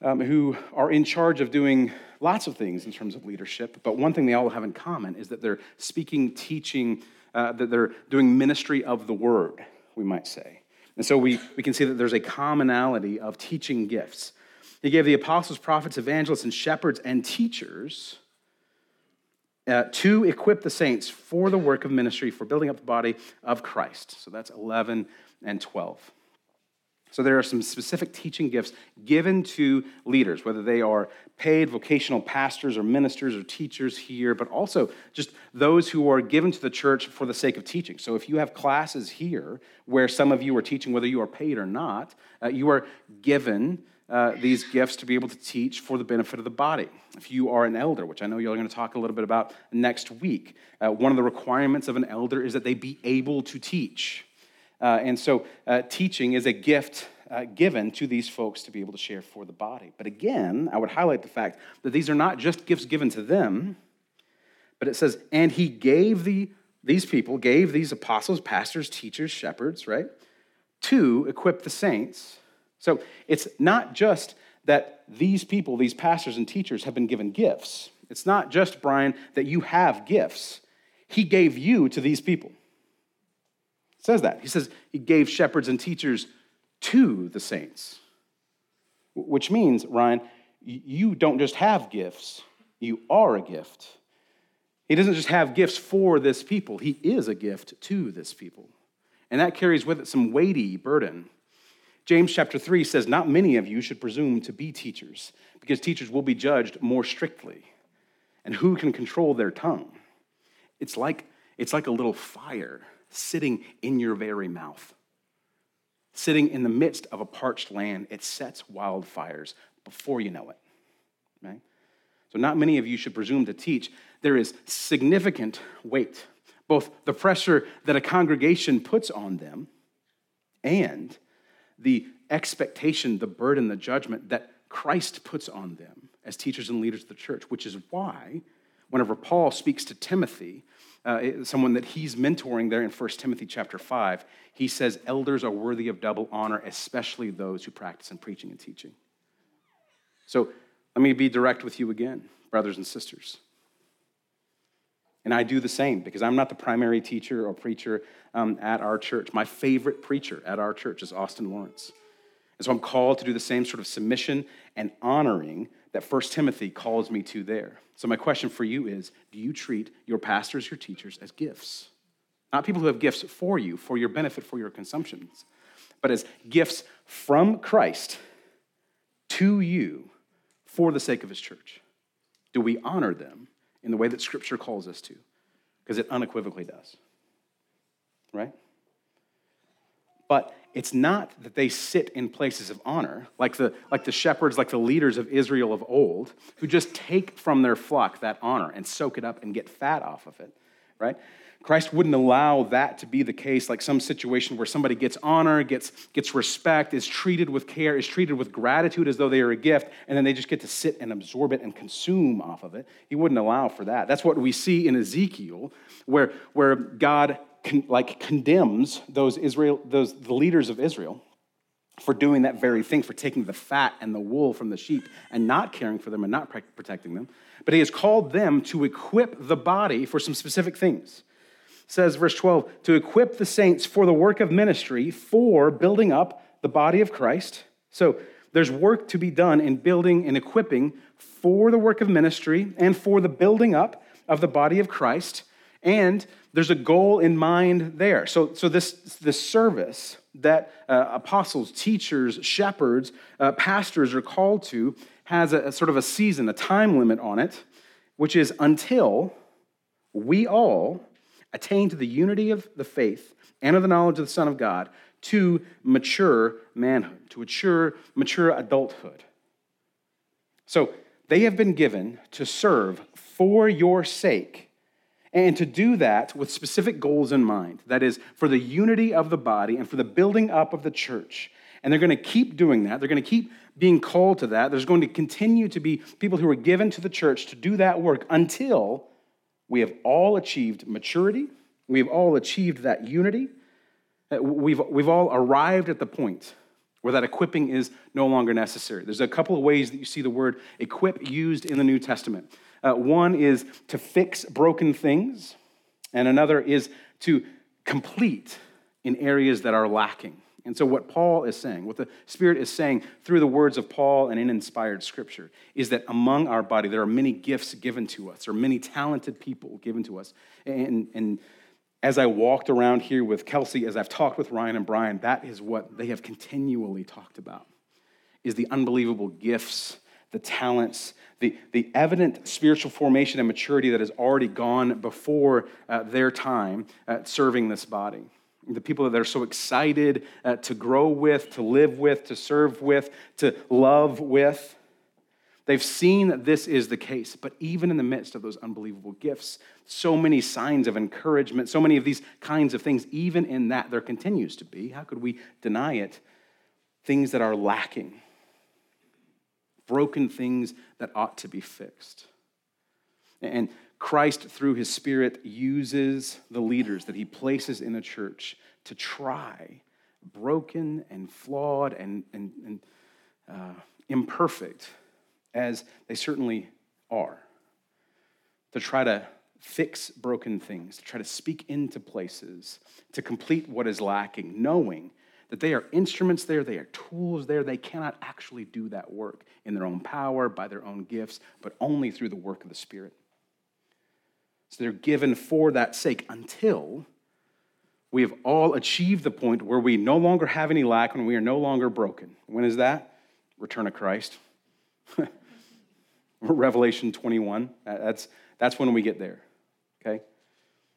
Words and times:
um, 0.02 0.20
who 0.20 0.58
are 0.74 0.90
in 0.90 1.04
charge 1.04 1.40
of 1.40 1.50
doing 1.50 1.90
lots 2.20 2.46
of 2.46 2.56
things 2.56 2.84
in 2.84 2.92
terms 2.92 3.14
of 3.14 3.24
leadership. 3.24 3.78
But 3.82 3.96
one 3.96 4.12
thing 4.12 4.26
they 4.26 4.34
all 4.34 4.50
have 4.50 4.64
in 4.64 4.74
common 4.74 5.14
is 5.14 5.28
that 5.28 5.40
they're 5.40 5.58
speaking, 5.78 6.34
teaching, 6.34 7.02
uh, 7.34 7.52
that 7.52 7.70
they're 7.70 7.92
doing 8.10 8.36
ministry 8.36 8.84
of 8.84 9.06
the 9.06 9.14
word, 9.14 9.64
we 9.96 10.04
might 10.04 10.26
say. 10.26 10.60
And 10.96 11.04
so 11.04 11.18
we, 11.18 11.40
we 11.56 11.62
can 11.62 11.74
see 11.74 11.84
that 11.84 11.94
there's 11.94 12.12
a 12.12 12.20
commonality 12.20 13.18
of 13.18 13.36
teaching 13.36 13.86
gifts. 13.86 14.32
He 14.82 14.90
gave 14.90 15.04
the 15.04 15.14
apostles, 15.14 15.58
prophets, 15.58 15.98
evangelists, 15.98 16.44
and 16.44 16.52
shepherds 16.54 17.00
and 17.00 17.24
teachers 17.24 18.18
uh, 19.66 19.84
to 19.92 20.24
equip 20.24 20.62
the 20.62 20.70
saints 20.70 21.08
for 21.08 21.50
the 21.50 21.58
work 21.58 21.84
of 21.84 21.90
ministry, 21.90 22.30
for 22.30 22.44
building 22.44 22.68
up 22.68 22.76
the 22.76 22.82
body 22.82 23.16
of 23.42 23.62
Christ. 23.62 24.22
So 24.22 24.30
that's 24.30 24.50
11 24.50 25.06
and 25.42 25.60
12. 25.60 26.12
So 27.14 27.22
there 27.22 27.38
are 27.38 27.44
some 27.44 27.62
specific 27.62 28.12
teaching 28.12 28.50
gifts 28.50 28.72
given 29.04 29.44
to 29.44 29.84
leaders, 30.04 30.44
whether 30.44 30.64
they 30.64 30.82
are 30.82 31.08
paid 31.36 31.70
vocational 31.70 32.20
pastors 32.20 32.76
or 32.76 32.82
ministers 32.82 33.36
or 33.36 33.44
teachers 33.44 33.96
here, 33.96 34.34
but 34.34 34.48
also 34.48 34.90
just 35.12 35.30
those 35.52 35.88
who 35.88 36.10
are 36.10 36.20
given 36.20 36.50
to 36.50 36.60
the 36.60 36.70
church 36.70 37.06
for 37.06 37.24
the 37.24 37.32
sake 37.32 37.56
of 37.56 37.62
teaching. 37.62 37.98
So 37.98 38.16
if 38.16 38.28
you 38.28 38.38
have 38.38 38.52
classes 38.52 39.10
here 39.10 39.60
where 39.84 40.08
some 40.08 40.32
of 40.32 40.42
you 40.42 40.56
are 40.56 40.62
teaching, 40.62 40.92
whether 40.92 41.06
you 41.06 41.20
are 41.20 41.28
paid 41.28 41.56
or 41.56 41.66
not, 41.66 42.16
uh, 42.42 42.48
you 42.48 42.68
are 42.68 42.84
given 43.22 43.84
uh, 44.08 44.32
these 44.40 44.64
gifts 44.64 44.96
to 44.96 45.06
be 45.06 45.14
able 45.14 45.28
to 45.28 45.38
teach 45.38 45.78
for 45.78 45.98
the 45.98 46.04
benefit 46.04 46.40
of 46.40 46.44
the 46.44 46.50
body. 46.50 46.88
If 47.16 47.30
you 47.30 47.48
are 47.50 47.64
an 47.64 47.76
elder, 47.76 48.04
which 48.04 48.22
I 48.22 48.26
know 48.26 48.38
you're 48.38 48.56
going 48.56 48.68
to 48.68 48.74
talk 48.74 48.96
a 48.96 48.98
little 48.98 49.14
bit 49.14 49.22
about 49.22 49.54
next 49.70 50.10
week, 50.10 50.56
uh, 50.80 50.90
one 50.90 51.12
of 51.12 51.16
the 51.16 51.22
requirements 51.22 51.86
of 51.86 51.94
an 51.94 52.06
elder 52.06 52.42
is 52.42 52.54
that 52.54 52.64
they 52.64 52.74
be 52.74 52.98
able 53.04 53.40
to 53.42 53.60
teach. 53.60 54.26
Uh, 54.84 55.00
and 55.02 55.18
so, 55.18 55.46
uh, 55.66 55.82
teaching 55.88 56.34
is 56.34 56.44
a 56.46 56.52
gift 56.52 57.08
uh, 57.30 57.44
given 57.44 57.90
to 57.90 58.06
these 58.06 58.28
folks 58.28 58.62
to 58.64 58.70
be 58.70 58.80
able 58.80 58.92
to 58.92 58.98
share 58.98 59.22
for 59.22 59.44
the 59.44 59.52
body. 59.52 59.92
But 59.96 60.06
again, 60.06 60.68
I 60.72 60.76
would 60.76 60.90
highlight 60.90 61.22
the 61.22 61.28
fact 61.28 61.58
that 61.82 61.90
these 61.90 62.10
are 62.10 62.14
not 62.14 62.38
just 62.38 62.66
gifts 62.66 62.84
given 62.84 63.08
to 63.10 63.22
them, 63.22 63.76
but 64.78 64.88
it 64.88 64.96
says, 64.96 65.18
and 65.32 65.50
he 65.50 65.68
gave 65.68 66.24
the, 66.24 66.50
these 66.82 67.06
people, 67.06 67.38
gave 67.38 67.72
these 67.72 67.92
apostles, 67.92 68.40
pastors, 68.40 68.90
teachers, 68.90 69.30
shepherds, 69.30 69.86
right, 69.86 70.06
to 70.82 71.24
equip 71.28 71.62
the 71.62 71.70
saints 71.70 72.38
so 72.84 73.00
it's 73.28 73.48
not 73.58 73.94
just 73.94 74.34
that 74.66 75.04
these 75.08 75.42
people, 75.42 75.78
these 75.78 75.94
pastors 75.94 76.36
and 76.36 76.46
teachers, 76.46 76.84
have 76.84 76.92
been 76.92 77.06
given 77.06 77.30
gifts. 77.30 77.88
It's 78.10 78.26
not 78.26 78.50
just, 78.50 78.82
Brian, 78.82 79.14
that 79.32 79.46
you 79.46 79.62
have 79.62 80.04
gifts. 80.04 80.60
He 81.08 81.24
gave 81.24 81.56
you 81.56 81.88
to 81.88 82.02
these 82.02 82.20
people. 82.20 82.52
Says 84.04 84.20
that. 84.20 84.40
He 84.42 84.48
says 84.48 84.68
he 84.92 84.98
gave 84.98 85.30
shepherds 85.30 85.68
and 85.68 85.80
teachers 85.80 86.26
to 86.82 87.30
the 87.30 87.40
saints, 87.40 87.98
which 89.14 89.50
means, 89.50 89.86
Ryan, 89.86 90.20
you 90.60 91.14
don't 91.14 91.38
just 91.38 91.54
have 91.54 91.90
gifts, 91.90 92.42
you 92.80 93.00
are 93.08 93.36
a 93.36 93.40
gift. 93.40 93.88
He 94.88 94.94
doesn't 94.94 95.14
just 95.14 95.28
have 95.28 95.54
gifts 95.54 95.78
for 95.78 96.20
this 96.20 96.42
people, 96.42 96.76
he 96.76 96.98
is 97.02 97.28
a 97.28 97.34
gift 97.34 97.80
to 97.82 98.10
this 98.10 98.34
people. 98.34 98.68
And 99.30 99.40
that 99.40 99.54
carries 99.54 99.86
with 99.86 100.00
it 100.00 100.06
some 100.06 100.32
weighty 100.32 100.76
burden. 100.76 101.30
James 102.04 102.30
chapter 102.30 102.58
3 102.58 102.84
says, 102.84 103.08
Not 103.08 103.26
many 103.26 103.56
of 103.56 103.66
you 103.66 103.80
should 103.80 104.02
presume 104.02 104.42
to 104.42 104.52
be 104.52 104.70
teachers, 104.70 105.32
because 105.60 105.80
teachers 105.80 106.10
will 106.10 106.20
be 106.20 106.34
judged 106.34 106.76
more 106.82 107.04
strictly. 107.04 107.64
And 108.44 108.54
who 108.54 108.76
can 108.76 108.92
control 108.92 109.32
their 109.32 109.50
tongue? 109.50 109.92
It's 110.78 110.98
like, 110.98 111.24
it's 111.56 111.72
like 111.72 111.86
a 111.86 111.90
little 111.90 112.12
fire 112.12 112.82
sitting 113.14 113.64
in 113.82 113.98
your 113.98 114.14
very 114.14 114.48
mouth. 114.48 114.94
Sitting 116.12 116.48
in 116.48 116.62
the 116.62 116.68
midst 116.68 117.06
of 117.10 117.20
a 117.20 117.26
parched 117.26 117.70
land, 117.70 118.06
it 118.10 118.22
sets 118.22 118.64
wildfires 118.72 119.54
before 119.84 120.20
you 120.20 120.30
know 120.30 120.50
it. 120.50 120.58
Right? 121.42 121.60
So, 122.32 122.38
not 122.38 122.56
many 122.56 122.78
of 122.78 122.86
you 122.86 122.96
should 122.96 123.14
presume 123.14 123.46
to 123.46 123.54
teach. 123.54 123.90
There 124.22 124.36
is 124.36 124.54
significant 124.64 125.60
weight, 125.82 126.26
both 126.68 126.90
the 127.04 127.12
pressure 127.12 127.66
that 127.84 127.96
a 127.96 128.00
congregation 128.00 128.80
puts 128.80 129.10
on 129.10 129.38
them 129.38 129.68
and 130.62 131.16
the 131.78 132.06
expectation, 132.30 133.18
the 133.18 133.26
burden, 133.26 133.68
the 133.68 133.76
judgment 133.76 134.30
that 134.30 134.50
Christ 134.68 135.24
puts 135.24 135.48
on 135.48 135.76
them 135.76 136.08
as 136.24 136.36
teachers 136.36 136.70
and 136.70 136.80
leaders 136.80 137.02
of 137.02 137.08
the 137.08 137.14
church, 137.14 137.44
which 137.50 137.66
is 137.66 137.76
why, 137.90 138.40
whenever 138.90 139.14
Paul 139.14 139.50
speaks 139.50 139.84
to 139.84 139.94
Timothy, 139.94 140.64
uh, 141.04 141.44
someone 141.44 141.74
that 141.74 141.84
he's 141.84 142.16
mentoring 142.16 142.70
there 142.70 142.82
in 142.82 142.90
1 142.90 143.08
Timothy 143.10 143.46
chapter 143.46 143.78
5, 143.78 144.24
he 144.54 144.68
says, 144.68 144.98
Elders 145.06 145.44
are 145.44 145.50
worthy 145.50 145.88
of 145.88 146.00
double 146.00 146.28
honor, 146.32 146.62
especially 146.64 147.30
those 147.30 147.64
who 147.64 147.70
practice 147.70 148.10
in 148.10 148.18
preaching 148.18 148.50
and 148.50 148.58
teaching. 148.58 148.92
So 150.26 150.48
let 150.96 151.02
me 151.02 151.12
be 151.12 151.28
direct 151.28 151.64
with 151.64 151.78
you 151.78 151.90
again, 151.90 152.22
brothers 152.50 152.76
and 152.76 152.86
sisters. 152.86 153.38
And 155.24 155.32
I 155.32 155.42
do 155.42 155.60
the 155.60 155.68
same 155.68 156.00
because 156.00 156.22
I'm 156.22 156.36
not 156.36 156.48
the 156.48 156.54
primary 156.54 157.00
teacher 157.00 157.46
or 157.46 157.54
preacher 157.54 158.02
um, 158.34 158.58
at 158.60 158.80
our 158.80 158.98
church. 158.98 159.32
My 159.32 159.44
favorite 159.44 160.02
preacher 160.02 160.42
at 160.46 160.58
our 160.58 160.74
church 160.74 161.02
is 161.02 161.12
Austin 161.12 161.50
Lawrence. 161.50 161.92
And 162.58 162.64
so 162.64 162.72
I'm 162.72 162.78
called 162.78 163.18
to 163.18 163.24
do 163.24 163.32
the 163.32 163.40
same 163.40 163.64
sort 163.64 163.80
of 163.80 163.86
submission 163.86 164.44
and 164.76 164.90
honoring 165.02 165.68
that 165.94 166.04
1 166.10 166.20
Timothy 166.22 166.70
calls 166.70 167.10
me 167.10 167.22
to 167.22 167.44
there. 167.44 167.78
So 167.94 168.08
my 168.08 168.16
question 168.16 168.50
for 168.50 168.64
you 168.64 168.88
is 168.88 169.12
do 169.32 169.38
you 169.38 169.52
treat 169.52 169.94
your 170.06 170.18
pastors, 170.18 170.70
your 170.70 170.76
teachers 170.76 171.18
as 171.22 171.30
gifts? 171.30 171.88
Not 172.52 172.64
people 172.64 172.80
who 172.80 172.88
have 172.88 172.98
gifts 172.98 173.22
for 173.22 173.58
you, 173.58 173.76
for 173.76 173.96
your 173.96 174.08
benefit, 174.08 174.44
for 174.44 174.58
your 174.58 174.70
consumptions, 174.70 175.44
but 176.02 176.10
as 176.10 176.24
gifts 176.48 176.82
from 177.06 177.58
Christ 177.60 178.18
to 179.30 179.60
you 179.60 180.10
for 180.66 180.92
the 180.92 181.00
sake 181.00 181.22
of 181.22 181.28
his 181.28 181.40
church. 181.40 181.80
Do 182.52 182.60
we 182.60 182.78
honor 182.84 183.14
them 183.14 183.48
in 183.82 183.90
the 183.90 183.96
way 183.96 184.08
that 184.08 184.20
Scripture 184.20 184.58
calls 184.58 184.88
us 184.88 185.00
to? 185.02 185.14
Because 185.84 185.98
it 185.98 186.08
unequivocally 186.10 186.64
does. 186.64 186.96
Right? 188.32 188.52
But 190.34 190.52
it's 190.72 190.92
not 190.92 191.30
that 191.44 191.54
they 191.54 191.68
sit 191.68 192.08
in 192.08 192.28
places 192.28 192.68
of 192.68 192.80
honor, 192.84 193.28
like 193.38 193.54
the, 193.54 193.72
like 193.92 194.02
the 194.02 194.10
shepherds, 194.10 194.58
like 194.58 194.68
the 194.68 194.78
leaders 194.78 195.16
of 195.16 195.28
Israel 195.28 195.72
of 195.72 195.84
old, 195.86 196.32
who 196.56 196.66
just 196.66 196.92
take 196.92 197.38
from 197.38 197.62
their 197.62 197.76
flock 197.76 198.18
that 198.22 198.36
honor 198.42 198.68
and 198.70 198.84
soak 198.84 199.16
it 199.16 199.24
up 199.24 199.44
and 199.44 199.54
get 199.54 199.68
fat 199.68 200.02
off 200.02 200.26
of 200.26 200.40
it, 200.40 200.52
right? 200.98 201.16
Christ 201.62 201.94
wouldn't 201.94 202.16
allow 202.16 202.64
that 202.64 202.98
to 202.98 203.06
be 203.06 203.22
the 203.22 203.32
case, 203.32 203.68
like 203.68 203.80
some 203.80 204.00
situation 204.00 204.56
where 204.56 204.66
somebody 204.66 204.96
gets 204.96 205.16
honor, 205.22 205.62
gets, 205.62 205.92
gets 206.12 206.34
respect, 206.34 206.94
is 206.94 207.06
treated 207.06 207.48
with 207.48 207.68
care, 207.68 207.96
is 207.96 208.08
treated 208.08 208.34
with 208.34 208.50
gratitude 208.50 209.06
as 209.06 209.16
though 209.16 209.28
they 209.28 209.40
are 209.40 209.52
a 209.52 209.56
gift, 209.56 209.86
and 210.08 210.16
then 210.16 210.24
they 210.24 210.32
just 210.32 210.48
get 210.48 210.62
to 210.62 210.66
sit 210.66 210.96
and 211.00 211.12
absorb 211.12 211.52
it 211.52 211.62
and 211.62 211.76
consume 211.76 212.42
off 212.42 212.64
of 212.64 212.74
it. 212.74 212.88
He 213.08 213.14
wouldn't 213.14 213.38
allow 213.38 213.68
for 213.68 213.84
that. 213.84 214.08
That's 214.08 214.24
what 214.24 214.36
we 214.36 214.50
see 214.50 214.88
in 214.88 214.96
Ezekiel, 214.96 215.72
where, 216.06 216.32
where 216.54 216.74
God 216.74 217.38
con, 217.64 217.84
like 217.88 218.20
condemns 218.20 219.00
those 219.08 219.36
Israel, 219.38 219.80
those 219.84 220.18
the 220.20 220.34
leaders 220.34 220.68
of 220.68 220.78
Israel 220.78 221.20
for 222.00 222.12
doing 222.12 222.42
that 222.42 222.60
very 222.60 222.82
thing, 222.82 223.02
for 223.02 223.12
taking 223.12 223.44
the 223.44 223.52
fat 223.52 223.94
and 224.00 224.14
the 224.14 224.20
wool 224.20 224.52
from 224.52 224.70
the 224.70 224.76
sheep 224.76 225.08
and 225.30 225.46
not 225.46 225.72
caring 225.72 225.98
for 225.98 226.10
them 226.10 226.24
and 226.24 226.30
not 226.30 226.50
protecting 226.76 227.14
them. 227.14 227.28
But 227.64 227.74
he 227.74 227.80
has 227.80 227.90
called 227.90 228.32
them 228.32 228.62
to 228.62 228.84
equip 228.84 229.36
the 229.38 229.56
body 229.56 230.04
for 230.04 230.18
some 230.18 230.34
specific 230.34 230.76
things. 230.76 231.22
It 231.84 231.92
says, 231.92 232.16
verse 232.16 232.34
12, 232.34 232.68
to 232.84 232.94
equip 232.94 233.38
the 233.38 233.46
saints 233.46 233.86
for 233.86 234.06
the 234.06 234.12
work 234.12 234.40
of 234.40 234.50
ministry, 234.50 235.10
for 235.10 235.70
building 235.70 236.12
up 236.12 236.44
the 236.62 236.68
body 236.68 237.00
of 237.00 237.12
Christ. 237.12 237.64
So 237.90 238.16
there's 238.52 238.70
work 238.70 239.06
to 239.08 239.18
be 239.18 239.30
done 239.30 239.60
in 239.60 239.76
building 239.76 240.26
and 240.26 240.36
equipping 240.36 240.94
for 241.16 241.70
the 241.70 241.78
work 241.78 242.00
of 242.00 242.08
ministry 242.08 242.72
and 242.76 242.96
for 242.96 243.20
the 243.20 243.28
building 243.28 243.74
up 243.74 244.02
of 244.26 244.40
the 244.40 244.48
body 244.48 244.80
of 244.80 244.88
Christ. 244.88 245.44
And 245.84 246.26
there's 246.54 246.70
a 246.70 246.74
goal 246.74 247.20
in 247.20 247.36
mind 247.36 247.98
there. 247.98 248.26
So, 248.26 248.54
so 248.54 248.68
this, 248.68 248.92
this 249.20 249.40
service 249.40 250.16
that 250.36 250.72
uh, 250.88 251.06
apostles, 251.12 251.70
teachers, 251.70 252.38
shepherds, 252.42 253.12
uh, 253.38 253.52
pastors 253.52 254.14
are 254.14 254.22
called 254.22 254.62
to 254.64 254.96
has 255.24 255.52
a, 255.52 255.60
a 255.68 255.72
sort 255.72 255.88
of 255.88 255.96
a 255.96 256.02
season, 256.02 256.48
a 256.48 256.52
time 256.52 256.98
limit 256.98 257.20
on 257.20 257.38
it, 257.38 257.62
which 258.16 258.34
is 258.34 258.52
until 258.58 259.32
we 260.12 260.46
all 260.46 261.04
attain 261.52 261.88
to 261.88 261.96
the 261.96 262.06
unity 262.06 262.50
of 262.50 262.68
the 262.76 262.84
faith 262.84 263.34
and 263.60 263.76
of 263.76 263.82
the 263.82 263.88
knowledge 263.88 264.18
of 264.18 264.26
the 264.26 264.32
Son 264.32 264.48
of 264.48 264.56
God 264.56 264.88
to 265.22 265.60
mature 265.82 266.56
manhood, 266.74 267.30
to 267.30 267.40
mature, 267.40 267.94
mature 268.14 268.50
adulthood. 268.50 269.24
So 270.66 270.90
they 271.28 271.40
have 271.40 271.56
been 271.56 271.74
given 271.74 272.18
to 272.32 272.44
serve 272.44 273.00
for 273.14 273.68
your 273.68 274.04
sake 274.04 274.70
and 275.34 275.56
to 275.56 275.66
do 275.66 275.96
that 275.96 276.34
with 276.36 276.50
specific 276.50 277.00
goals 277.00 277.32
in 277.32 277.44
mind 277.44 277.82
that 277.88 278.02
is, 278.02 278.20
for 278.36 278.46
the 278.48 278.58
unity 278.58 279.12
of 279.12 279.28
the 279.28 279.36
body 279.36 279.76
and 279.76 279.90
for 279.90 279.96
the 279.96 280.04
building 280.04 280.50
up 280.50 280.72
of 280.72 280.82
the 280.82 280.90
church. 280.90 281.50
And 281.82 281.92
they're 281.92 282.00
going 282.00 282.10
to 282.10 282.16
keep 282.16 282.56
doing 282.56 282.84
that. 282.84 283.00
They're 283.00 283.08
going 283.08 283.22
to 283.22 283.28
keep 283.28 283.50
being 283.76 284.00
called 284.00 284.38
to 284.38 284.46
that. 284.46 284.70
There's 284.70 284.86
going 284.86 285.02
to 285.02 285.08
continue 285.08 285.68
to 285.68 285.80
be 285.80 285.98
people 286.18 286.38
who 286.38 286.48
are 286.48 286.54
given 286.54 286.90
to 286.92 287.00
the 287.00 287.10
church 287.10 287.46
to 287.46 287.56
do 287.56 287.76
that 287.76 288.00
work 288.00 288.24
until 288.30 289.08
we 289.68 289.80
have 289.80 289.92
all 290.04 290.36
achieved 290.36 290.86
maturity, 290.86 291.48
we've 291.88 292.08
all 292.08 292.36
achieved 292.36 292.78
that 292.82 293.06
unity, 293.06 293.48
uh, 294.30 294.40
we've, 294.40 294.80
we've 294.88 295.08
all 295.08 295.28
arrived 295.32 295.88
at 295.88 295.98
the 295.98 296.06
point 296.06 296.54
where 297.02 297.12
that 297.12 297.24
equipping 297.24 297.68
is 297.68 297.90
no 298.14 298.26
longer 298.26 298.54
necessary. 298.54 299.04
There's 299.04 299.20
a 299.20 299.28
couple 299.28 299.56
of 299.56 299.62
ways 299.62 299.90
that 299.90 299.98
you 299.98 300.06
see 300.06 300.22
the 300.22 300.30
word 300.30 300.60
equip 300.78 301.28
used 301.28 301.66
in 301.66 301.76
the 301.76 301.84
New 301.84 301.98
Testament. 301.98 302.50
Uh, 302.84 302.92
one 302.92 303.34
is 303.34 303.64
to 303.88 303.98
fix 303.98 304.44
broken 304.44 304.92
things, 304.92 305.56
and 306.12 306.28
another 306.28 306.60
is 306.60 306.90
to 307.20 307.42
complete 307.84 308.58
in 309.04 309.16
areas 309.16 309.62
that 309.62 309.74
are 309.74 309.88
lacking. 309.88 310.36
And 310.66 310.76
so, 310.76 310.86
what 310.86 311.08
Paul 311.08 311.44
is 311.44 311.56
saying, 311.56 311.84
what 311.84 311.96
the 311.96 312.08
Spirit 312.26 312.56
is 312.56 312.70
saying 312.70 313.02
through 313.24 313.40
the 313.40 313.46
words 313.46 313.76
of 313.76 313.88
Paul 313.88 314.30
and 314.30 314.40
in 314.40 314.48
inspired 314.48 315.02
scripture, 315.02 315.50
is 315.74 315.90
that 315.90 316.04
among 316.08 316.46
our 316.46 316.62
body 316.62 316.88
there 316.88 317.02
are 317.02 317.06
many 317.06 317.32
gifts 317.32 317.74
given 317.74 318.06
to 318.08 318.30
us, 318.30 318.48
or 318.48 318.52
many 318.52 318.78
talented 318.78 319.40
people 319.40 319.78
given 319.78 320.02
to 320.04 320.18
us. 320.18 320.32
And, 320.64 321.08
and 321.14 321.38
as 322.02 322.18
I 322.18 322.26
walked 322.26 322.70
around 322.70 323.00
here 323.00 323.24
with 323.24 323.46
Kelsey, 323.46 323.86
as 323.86 323.96
I've 323.96 324.08
talked 324.10 324.38
with 324.38 324.50
Ryan 324.50 324.76
and 324.76 324.86
Brian, 324.86 325.18
that 325.18 325.44
is 325.44 325.60
what 325.60 325.96
they 325.96 326.06
have 326.06 326.22
continually 326.22 327.04
talked 327.04 327.38
about, 327.38 327.66
is 328.42 328.54
the 328.54 328.66
unbelievable 328.70 329.28
gifts, 329.28 329.98
the 330.34 330.40
talents, 330.40 331.14
the, 331.38 331.56
the 331.70 331.88
evident 331.94 332.48
spiritual 332.48 332.90
formation 332.90 333.38
and 333.38 333.46
maturity 333.46 333.90
that 333.90 334.00
has 334.00 334.10
already 334.18 334.48
gone 334.48 334.98
before 334.98 335.68
uh, 335.88 336.02
their 336.02 336.32
time 336.32 336.86
at 337.06 337.28
serving 337.28 337.68
this 337.68 337.84
body. 337.84 338.24
The 338.66 338.80
people 338.80 339.08
that 339.08 339.20
are 339.20 339.24
so 339.24 339.44
excited 339.44 340.26
uh, 340.44 340.56
to 340.56 340.74
grow 340.74 341.06
with, 341.06 341.50
to 341.50 341.62
live 341.62 342.00
with, 342.00 342.24
to 342.24 342.36
serve 342.36 342.82
with, 342.82 343.10
to 343.36 343.54
love 343.70 344.18
with. 344.18 344.74
They've 345.66 345.82
seen 345.82 346.28
that 346.28 346.44
this 346.44 346.66
is 346.66 346.88
the 346.88 346.96
case, 346.96 347.36
but 347.36 347.52
even 347.60 347.92
in 347.92 347.96
the 347.96 348.02
midst 348.02 348.34
of 348.34 348.42
those 348.42 348.56
unbelievable 348.56 349.12
gifts, 349.12 349.60
so 349.86 350.16
many 350.16 350.40
signs 350.40 350.88
of 350.88 350.96
encouragement, 350.96 351.68
so 351.68 351.80
many 351.80 351.96
of 351.96 352.04
these 352.04 352.22
kinds 352.40 352.74
of 352.74 352.82
things, 352.82 353.06
even 353.12 353.44
in 353.44 353.68
that, 353.68 353.92
there 353.92 354.00
continues 354.00 354.56
to 354.56 354.64
be, 354.64 354.88
how 354.88 355.04
could 355.04 355.22
we 355.22 355.38
deny 355.62 355.94
it? 355.94 356.18
Things 357.04 357.30
that 357.30 357.40
are 357.40 357.54
lacking 357.54 358.14
broken 359.86 360.28
things 360.28 360.74
that 360.98 361.10
ought 361.14 361.38
to 361.38 361.48
be 361.48 361.60
fixed. 361.60 362.26
And 363.42 363.68
Christ, 363.98 364.42
through 364.42 364.74
his 364.74 364.92
Spirit, 364.92 365.44
uses 365.44 366.40
the 366.50 366.60
leaders 366.60 367.06
that 367.06 367.14
he 367.14 367.24
places 367.24 367.80
in 367.80 367.94
a 367.94 368.00
church 368.00 368.56
to 368.84 368.94
try, 368.94 369.80
broken 370.32 371.04
and 371.10 371.30
flawed 371.30 371.92
and, 371.94 372.24
and, 372.32 372.52
and 372.66 372.80
uh, 373.48 373.80
imperfect 374.08 374.88
as 375.54 375.84
they 376.08 376.14
certainly 376.14 376.68
are, 377.10 377.38
to 378.72 378.80
try 378.80 379.04
to 379.04 379.26
fix 379.60 380.10
broken 380.10 380.60
things, 380.60 380.98
to 380.98 381.02
try 381.02 381.18
to 381.18 381.24
speak 381.24 381.64
into 381.68 381.98
places, 381.98 382.80
to 383.12 383.22
complete 383.22 383.68
what 383.68 383.86
is 383.86 384.00
lacking, 384.00 384.60
knowing 384.60 385.10
that 385.50 385.60
they 385.60 385.74
are 385.74 385.84
instruments 385.92 386.44
there, 386.44 386.64
they 386.64 386.78
are 386.78 386.84
tools 386.84 387.46
there. 387.46 387.62
They 387.62 387.76
cannot 387.76 388.16
actually 388.22 388.64
do 388.64 388.88
that 388.90 389.12
work 389.12 389.44
in 389.64 389.74
their 389.74 389.84
own 389.84 390.00
power, 390.00 390.48
by 390.48 390.68
their 390.68 390.84
own 390.84 391.04
gifts, 391.04 391.40
but 391.60 391.74
only 391.80 392.10
through 392.10 392.30
the 392.30 392.36
work 392.36 392.62
of 392.62 392.68
the 392.68 392.74
Spirit. 392.74 393.12
So 394.70 394.82
they're 394.82 394.92
given 394.92 395.34
for 395.34 395.70
that 395.72 395.94
sake 395.94 396.26
until 396.28 397.06
we 398.10 398.22
have 398.22 398.32
all 398.44 398.74
achieved 398.74 399.24
the 399.24 399.30
point 399.30 399.62
where 399.62 399.80
we 399.80 399.96
no 399.96 400.16
longer 400.16 400.46
have 400.46 400.70
any 400.70 400.84
lack 400.84 401.14
and 401.14 401.26
we 401.26 401.36
are 401.36 401.40
no 401.40 401.58
longer 401.58 401.88
broken. 401.88 402.36
When 402.46 402.64
is 402.64 402.76
that? 402.76 403.16
Return 403.58 403.86
of 403.86 403.94
Christ. 403.94 404.36
Revelation 406.40 407.12
21. 407.12 407.70
That's, 407.84 408.28
that's 408.58 408.78
when 408.78 408.92
we 408.92 409.02
get 409.02 409.18
there. 409.18 409.40
Okay? 410.00 410.22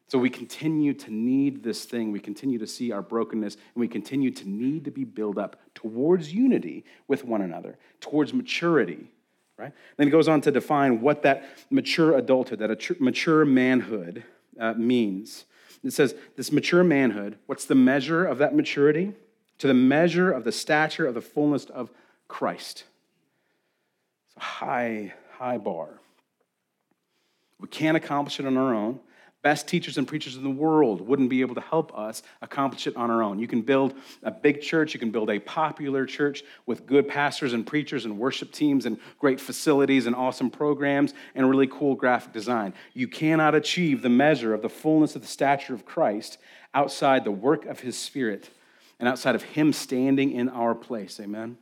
So 0.08 0.18
we 0.18 0.30
continue 0.30 0.94
to 0.94 1.12
need 1.12 1.64
this 1.64 1.84
thing. 1.86 2.12
We 2.12 2.20
continue 2.20 2.58
to 2.60 2.68
see 2.68 2.92
our 2.92 3.02
brokenness, 3.02 3.56
and 3.56 3.76
we 3.76 3.88
continue 3.88 4.32
to 4.32 4.48
need 4.48 4.86
to 4.86 4.92
be 4.92 5.04
built 5.04 5.38
up 5.38 5.60
towards 5.76 6.34
unity 6.34 6.86
with 7.08 7.26
one 7.26 7.42
another, 7.42 7.78
towards 8.00 8.34
maturity, 8.34 9.12
right? 9.58 9.74
Then 9.98 10.08
he 10.08 10.12
goes 10.12 10.28
on 10.28 10.42
to 10.42 10.52
define 10.52 11.02
what 11.02 11.24
that 11.24 11.44
mature 11.70 12.18
adulthood, 12.18 12.60
that 12.60 13.00
mature 13.02 13.44
manhood 13.44 14.24
uh, 14.60 14.74
means. 14.74 15.46
It 15.84 15.92
says, 15.92 16.16
this 16.38 16.52
mature 16.52 16.84
manhood, 16.84 17.38
what's 17.46 17.66
the 17.66 17.76
measure 17.76 18.26
of 18.26 18.38
that 18.38 18.56
maturity? 18.56 19.14
to 19.60 19.68
the 19.68 19.74
measure 19.74 20.32
of 20.32 20.44
the 20.44 20.52
stature 20.52 21.06
of 21.06 21.16
the 21.16 21.22
fullness 21.22 21.66
of 21.66 21.90
Christ. 22.28 22.84
It's 24.28 24.38
a 24.38 24.42
high, 24.42 25.14
high 25.32 25.58
bar. 25.58 25.90
We 27.60 27.68
can't 27.68 27.98
accomplish 27.98 28.40
it 28.40 28.46
on 28.46 28.58
our 28.58 28.74
own. 28.74 29.00
Best 29.48 29.66
teachers 29.66 29.98
and 29.98 30.06
preachers 30.06 30.36
in 30.36 30.44
the 30.44 30.50
world 30.50 31.00
wouldn't 31.00 31.30
be 31.30 31.40
able 31.40 31.56
to 31.56 31.62
help 31.62 31.98
us 31.98 32.22
accomplish 32.42 32.86
it 32.86 32.98
on 32.98 33.10
our 33.10 33.24
own. 33.24 33.40
You 33.40 33.48
can 33.48 33.62
build 33.62 33.94
a 34.22 34.30
big 34.30 34.62
church, 34.62 34.94
you 34.94 35.00
can 35.00 35.10
build 35.10 35.30
a 35.30 35.40
popular 35.40 36.06
church 36.06 36.44
with 36.66 36.86
good 36.86 37.08
pastors 37.08 37.54
and 37.54 37.66
preachers 37.66 38.04
and 38.04 38.18
worship 38.18 38.52
teams 38.52 38.86
and 38.86 38.98
great 39.20 39.40
facilities 39.40 40.06
and 40.06 40.14
awesome 40.18 40.50
programs 40.50 41.14
and 41.34 41.50
really 41.50 41.68
cool 41.68 41.96
graphic 41.96 42.34
design. 42.34 42.74
You 42.94 43.08
cannot 43.08 43.56
achieve 43.56 44.02
the 44.02 44.10
measure 44.10 44.54
of 44.54 44.62
the 44.62 44.70
fullness 44.70 45.16
of 45.16 45.22
the 45.22 45.30
stature 45.30 45.74
of 45.74 45.86
Christ 45.86 46.40
outside 46.74 47.24
the 47.24 47.32
work 47.32 47.66
of 47.68 47.80
his 47.80 47.98
Spirit 47.98 48.50
and 49.00 49.08
outside 49.08 49.34
of 49.34 49.44
him 49.44 49.72
standing 49.72 50.34
in 50.34 50.50
our 50.50 50.76
place. 50.76 51.22
Amen. 51.22 51.58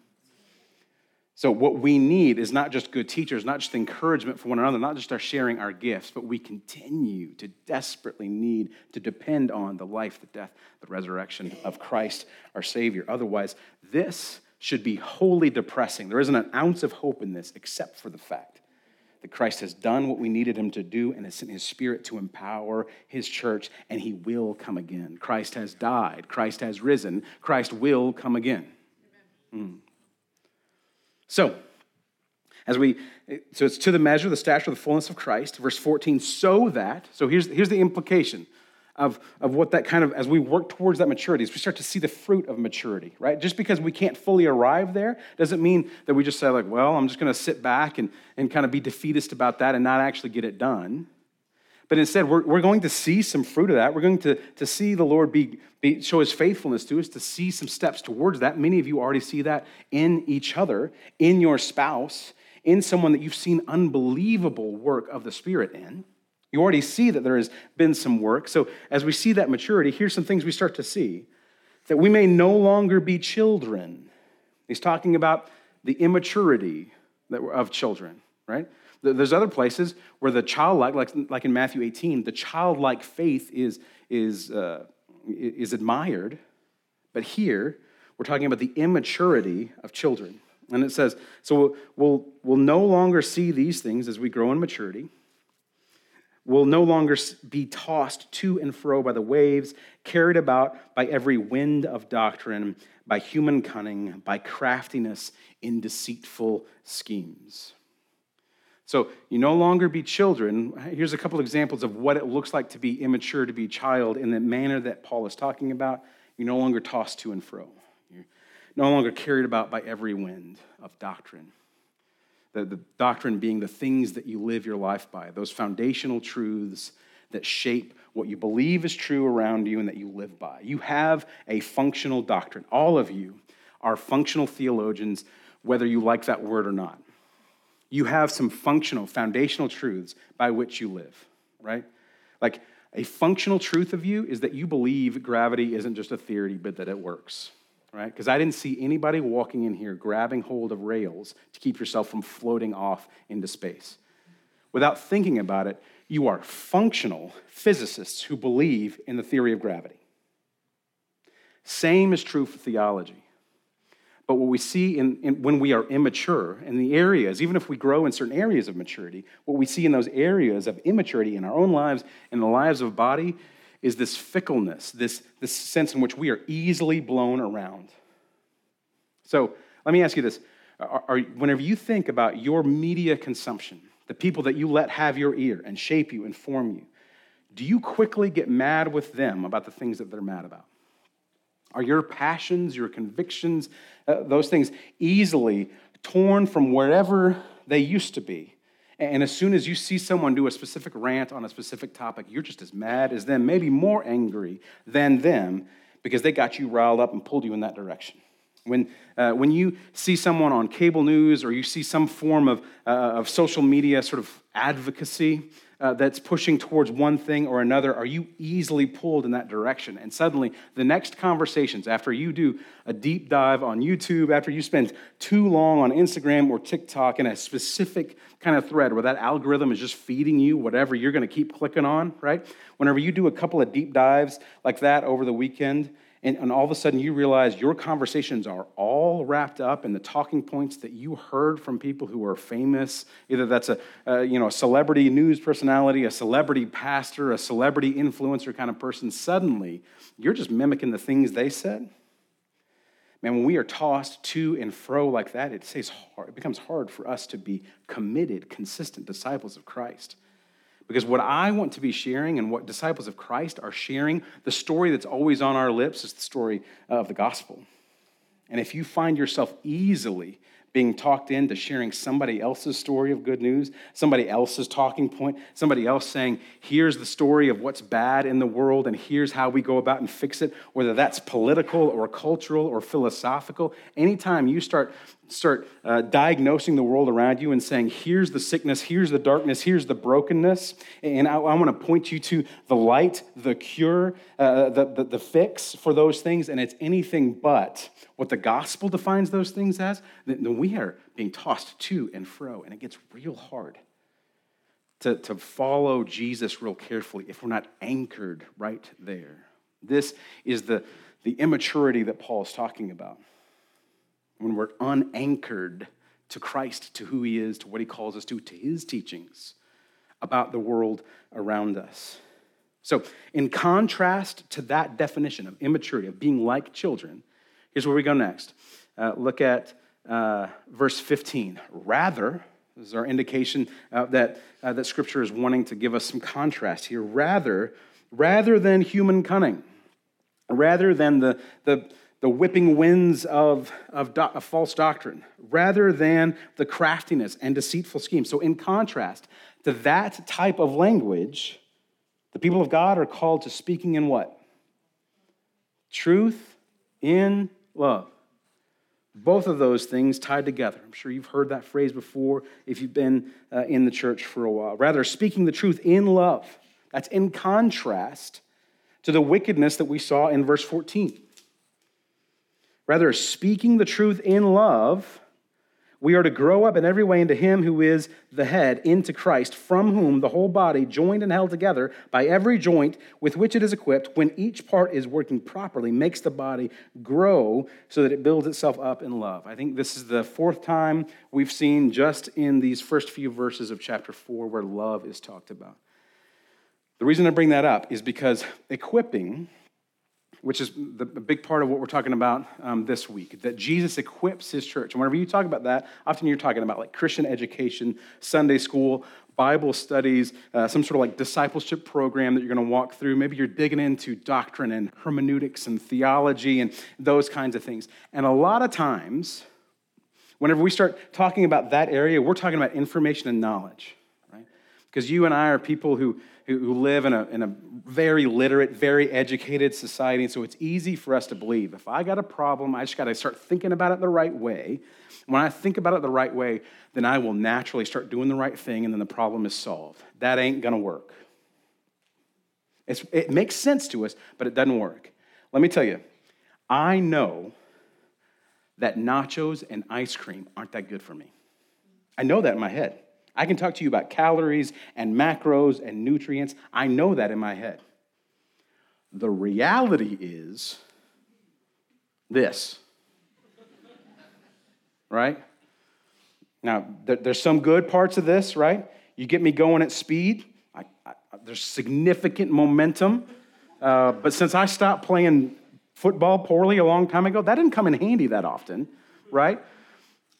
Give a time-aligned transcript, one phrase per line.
[1.37, 4.79] So, what we need is not just good teachers, not just encouragement for one another,
[4.79, 9.75] not just our sharing our gifts, but we continue to desperately need to depend on
[9.75, 13.03] the life, the death, the resurrection of Christ, our Savior.
[13.09, 13.55] Otherwise,
[13.91, 16.07] this should be wholly depressing.
[16.07, 18.61] There isn't an ounce of hope in this except for the fact
[19.21, 22.05] that Christ has done what we needed him to do and has sent his Spirit
[22.05, 25.17] to empower his church, and he will come again.
[25.19, 28.67] Christ has died, Christ has risen, Christ will come again.
[29.53, 29.79] Mm.
[31.27, 31.55] So,
[32.67, 32.97] as we,
[33.53, 35.57] so it's to the measure, the stature, the fullness of Christ.
[35.57, 38.47] Verse 14, so that, so here's, here's the implication
[38.95, 41.75] of, of what that kind of, as we work towards that maturity, as we start
[41.75, 43.39] to see the fruit of maturity, right?
[43.39, 46.95] Just because we can't fully arrive there doesn't mean that we just say, like, well,
[46.95, 49.83] I'm just going to sit back and, and kind of be defeatist about that and
[49.83, 51.07] not actually get it done.
[51.87, 53.93] But instead, we're, we're going to see some fruit of that.
[53.93, 57.19] We're going to, to see the Lord be, be, show his faithfulness to us, to
[57.19, 58.57] see some steps towards that.
[58.57, 63.21] Many of you already see that in each other, in your spouse, in someone that
[63.21, 66.03] you've seen unbelievable work of the Spirit in.
[66.51, 68.47] You already see that there has been some work.
[68.47, 71.25] So as we see that maturity, here's some things we start to see
[71.87, 74.09] that we may no longer be children.
[74.67, 75.49] He's talking about
[75.83, 76.91] the immaturity
[77.31, 78.67] of children, right?
[79.13, 83.79] There's other places where the childlike, like, like in Matthew 18, the childlike faith is,
[84.09, 84.85] is, uh,
[85.27, 86.39] is admired.
[87.13, 87.77] But here,
[88.17, 90.39] we're talking about the immaturity of children.
[90.71, 94.59] And it says, so we'll, we'll no longer see these things as we grow in
[94.59, 95.09] maturity.
[96.43, 97.15] We'll no longer
[97.47, 102.75] be tossed to and fro by the waves, carried about by every wind of doctrine,
[103.07, 107.74] by human cunning, by craftiness in deceitful schemes.
[108.85, 110.73] So you no longer be children.
[110.93, 114.15] Here's a couple examples of what it looks like to be immature, to be child
[114.15, 116.01] in the manner that Paul is talking about.
[116.37, 117.67] You're no longer tossed to and fro.
[118.11, 118.25] You're
[118.75, 121.51] no longer carried about by every wind of doctrine.
[122.53, 126.91] The, the doctrine being the things that you live your life by, those foundational truths
[127.31, 130.59] that shape what you believe is true around you and that you live by.
[130.61, 132.65] You have a functional doctrine.
[132.71, 133.39] All of you
[133.81, 135.25] are functional theologians,
[135.63, 136.99] whether you like that word or not
[137.95, 141.15] you have some functional, foundational truths by which you live,
[141.61, 141.85] right?
[142.41, 142.59] Like
[142.93, 146.75] a functional truth of you is that you believe gravity isn't just a theory, but
[146.75, 147.51] that it works,
[147.93, 148.07] right?
[148.07, 152.09] Because I didn't see anybody walking in here grabbing hold of rails to keep yourself
[152.09, 153.97] from floating off into space.
[154.73, 159.95] Without thinking about it, you are functional physicists who believe in the theory of gravity.
[161.63, 163.23] Same is true for theology.
[164.27, 167.69] But what we see in, in, when we are immature in the areas, even if
[167.69, 171.35] we grow in certain areas of maturity, what we see in those areas of immaturity
[171.35, 173.35] in our own lives and the lives of body
[173.83, 177.89] is this fickleness, this, this sense in which we are easily blown around.
[179.23, 179.53] So
[179.85, 180.39] let me ask you this.
[180.79, 185.17] Are, are, whenever you think about your media consumption, the people that you let have
[185.19, 186.85] your ear and shape you and form you,
[187.53, 190.65] do you quickly get mad with them about the things that they're mad about?
[191.75, 193.69] Are your passions, your convictions,
[194.07, 195.69] uh, those things easily
[196.01, 197.35] torn from wherever
[197.67, 198.55] they used to be?
[198.97, 202.27] And as soon as you see someone do a specific rant on a specific topic,
[202.29, 205.67] you're just as mad as them, maybe more angry than them,
[206.01, 208.21] because they got you riled up and pulled you in that direction.
[208.63, 212.61] When, uh, when you see someone on cable news or you see some form of,
[212.87, 217.95] uh, of social media sort of advocacy, uh, that's pushing towards one thing or another,
[217.95, 219.97] are you easily pulled in that direction?
[219.97, 224.61] And suddenly, the next conversations, after you do a deep dive on YouTube, after you
[224.61, 229.17] spend too long on Instagram or TikTok in a specific kind of thread where that
[229.17, 232.45] algorithm is just feeding you whatever you're going to keep clicking on, right?
[232.77, 235.89] Whenever you do a couple of deep dives like that over the weekend,
[236.25, 239.93] and, and, all of a sudden you realize your conversations are all wrapped up in
[239.93, 243.05] the talking points that you heard from people who are famous.
[243.29, 247.93] Either that's a, a, you know a celebrity news personality a celebrity pastor a celebrity
[247.93, 249.11] influencer kind of person.
[249.11, 249.83] Suddenly
[250.17, 251.89] you're just mimicking the things they said.
[253.21, 256.57] Man when we are tossed to and fro like that it, says hard, it becomes
[256.57, 260.15] hard for us to be committed consistent disciples of christ
[260.87, 264.51] because what I want to be sharing and what disciples of Christ are sharing, the
[264.51, 267.59] story that's always on our lips is the story of the gospel.
[268.49, 270.39] And if you find yourself easily
[270.75, 275.87] being talked into sharing somebody else's story of good news, somebody else's talking point, somebody
[275.87, 279.61] else saying, here's the story of what's bad in the world and here's how we
[279.61, 283.73] go about and fix it, whether that's political or cultural or philosophical.
[283.95, 284.93] Anytime you start,
[285.27, 289.61] start uh, diagnosing the world around you and saying, here's the sickness, here's the darkness,
[289.61, 294.15] here's the brokenness, and I, I want to point you to the light, the cure,
[294.37, 298.89] uh, the, the, the fix for those things, and it's anything but what the gospel
[298.89, 302.97] defines those things as, then we are being tossed to and fro, and it gets
[303.11, 303.77] real hard
[305.01, 309.45] to, to follow Jesus real carefully if we're not anchored right there.
[309.83, 310.83] This is the,
[311.23, 313.19] the immaturity that Paul is talking about.
[314.37, 315.87] When we're unanchored
[316.29, 319.53] to Christ, to who he is, to what he calls us to, to his teachings
[320.21, 322.19] about the world around us.
[322.81, 327.23] So, in contrast to that definition of immaturity, of being like children,
[327.75, 328.53] Here's where we go next.
[328.97, 329.73] Uh, look at
[330.07, 331.59] uh, verse 15.
[331.69, 332.45] Rather,
[332.77, 336.21] this is our indication uh, that, uh, that Scripture is wanting to give us some
[336.21, 337.01] contrast here.
[337.01, 337.73] Rather,
[338.11, 339.61] rather than human cunning,
[340.49, 341.85] rather than the, the,
[342.21, 347.99] the whipping winds of, of, do, of false doctrine, rather than the craftiness and deceitful
[347.99, 348.29] schemes.
[348.29, 349.27] So, in contrast
[349.63, 351.59] to that type of language,
[352.33, 354.39] the people of God are called to speaking in what?
[355.91, 356.55] Truth
[357.01, 358.09] in love.
[359.13, 360.81] Both of those things tied together.
[360.83, 364.43] I'm sure you've heard that phrase before if you've been uh, in the church for
[364.43, 364.75] a while.
[364.75, 366.45] Rather, speaking the truth in love.
[366.91, 368.39] That's in contrast
[369.03, 371.21] to the wickedness that we saw in verse 14.
[372.87, 375.21] Rather, speaking the truth in love
[376.05, 379.11] we are to grow up in every way into Him who is the head, into
[379.11, 383.55] Christ, from whom the whole body, joined and held together by every joint with which
[383.55, 386.69] it is equipped, when each part is working properly, makes the body
[387.01, 389.47] grow so that it builds itself up in love.
[389.47, 393.71] I think this is the fourth time we've seen just in these first few verses
[393.71, 395.77] of chapter 4 where love is talked about.
[396.99, 399.49] The reason I bring that up is because equipping
[400.45, 403.97] which is the big part of what we're talking about um, this week, that Jesus
[403.97, 404.93] equips his church.
[404.93, 409.03] And whenever you talk about that, often you're talking about like Christian education, Sunday school,
[409.35, 413.15] Bible studies, uh, some sort of like discipleship program that you're going to walk through.
[413.15, 417.87] Maybe you're digging into doctrine and hermeneutics and theology and those kinds of things.
[418.13, 419.45] And a lot of times,
[420.37, 423.95] whenever we start talking about that area, we're talking about information and knowledge?
[424.95, 427.47] Because you and I are people who who live in a, in a
[427.87, 430.23] very literate, very educated society.
[430.23, 432.97] And so it's easy for us to believe if I got a problem, I just
[432.97, 434.79] got to start thinking about it the right way.
[435.25, 436.61] When I think about it the right way,
[436.93, 440.01] then I will naturally start doing the right thing and then the problem is solved.
[440.19, 441.13] That ain't going to work.
[442.85, 445.11] It's, it makes sense to us, but it doesn't work.
[445.51, 445.99] Let me tell you,
[446.69, 447.53] I know
[448.77, 451.31] that nachos and ice cream aren't that good for me.
[452.19, 452.99] I know that in my head.
[453.35, 456.55] I can talk to you about calories and macros and nutrients.
[456.73, 457.81] I know that in my head.
[459.11, 460.77] The reality is
[462.29, 462.79] this.
[465.09, 465.43] Right?
[466.63, 468.89] Now, there, there's some good parts of this, right?
[469.15, 471.13] You get me going at speed, I, I,
[471.45, 473.25] there's significant momentum.
[473.81, 475.55] Uh, but since I stopped playing
[475.93, 478.87] football poorly a long time ago, that didn't come in handy that often,
[479.31, 479.61] right?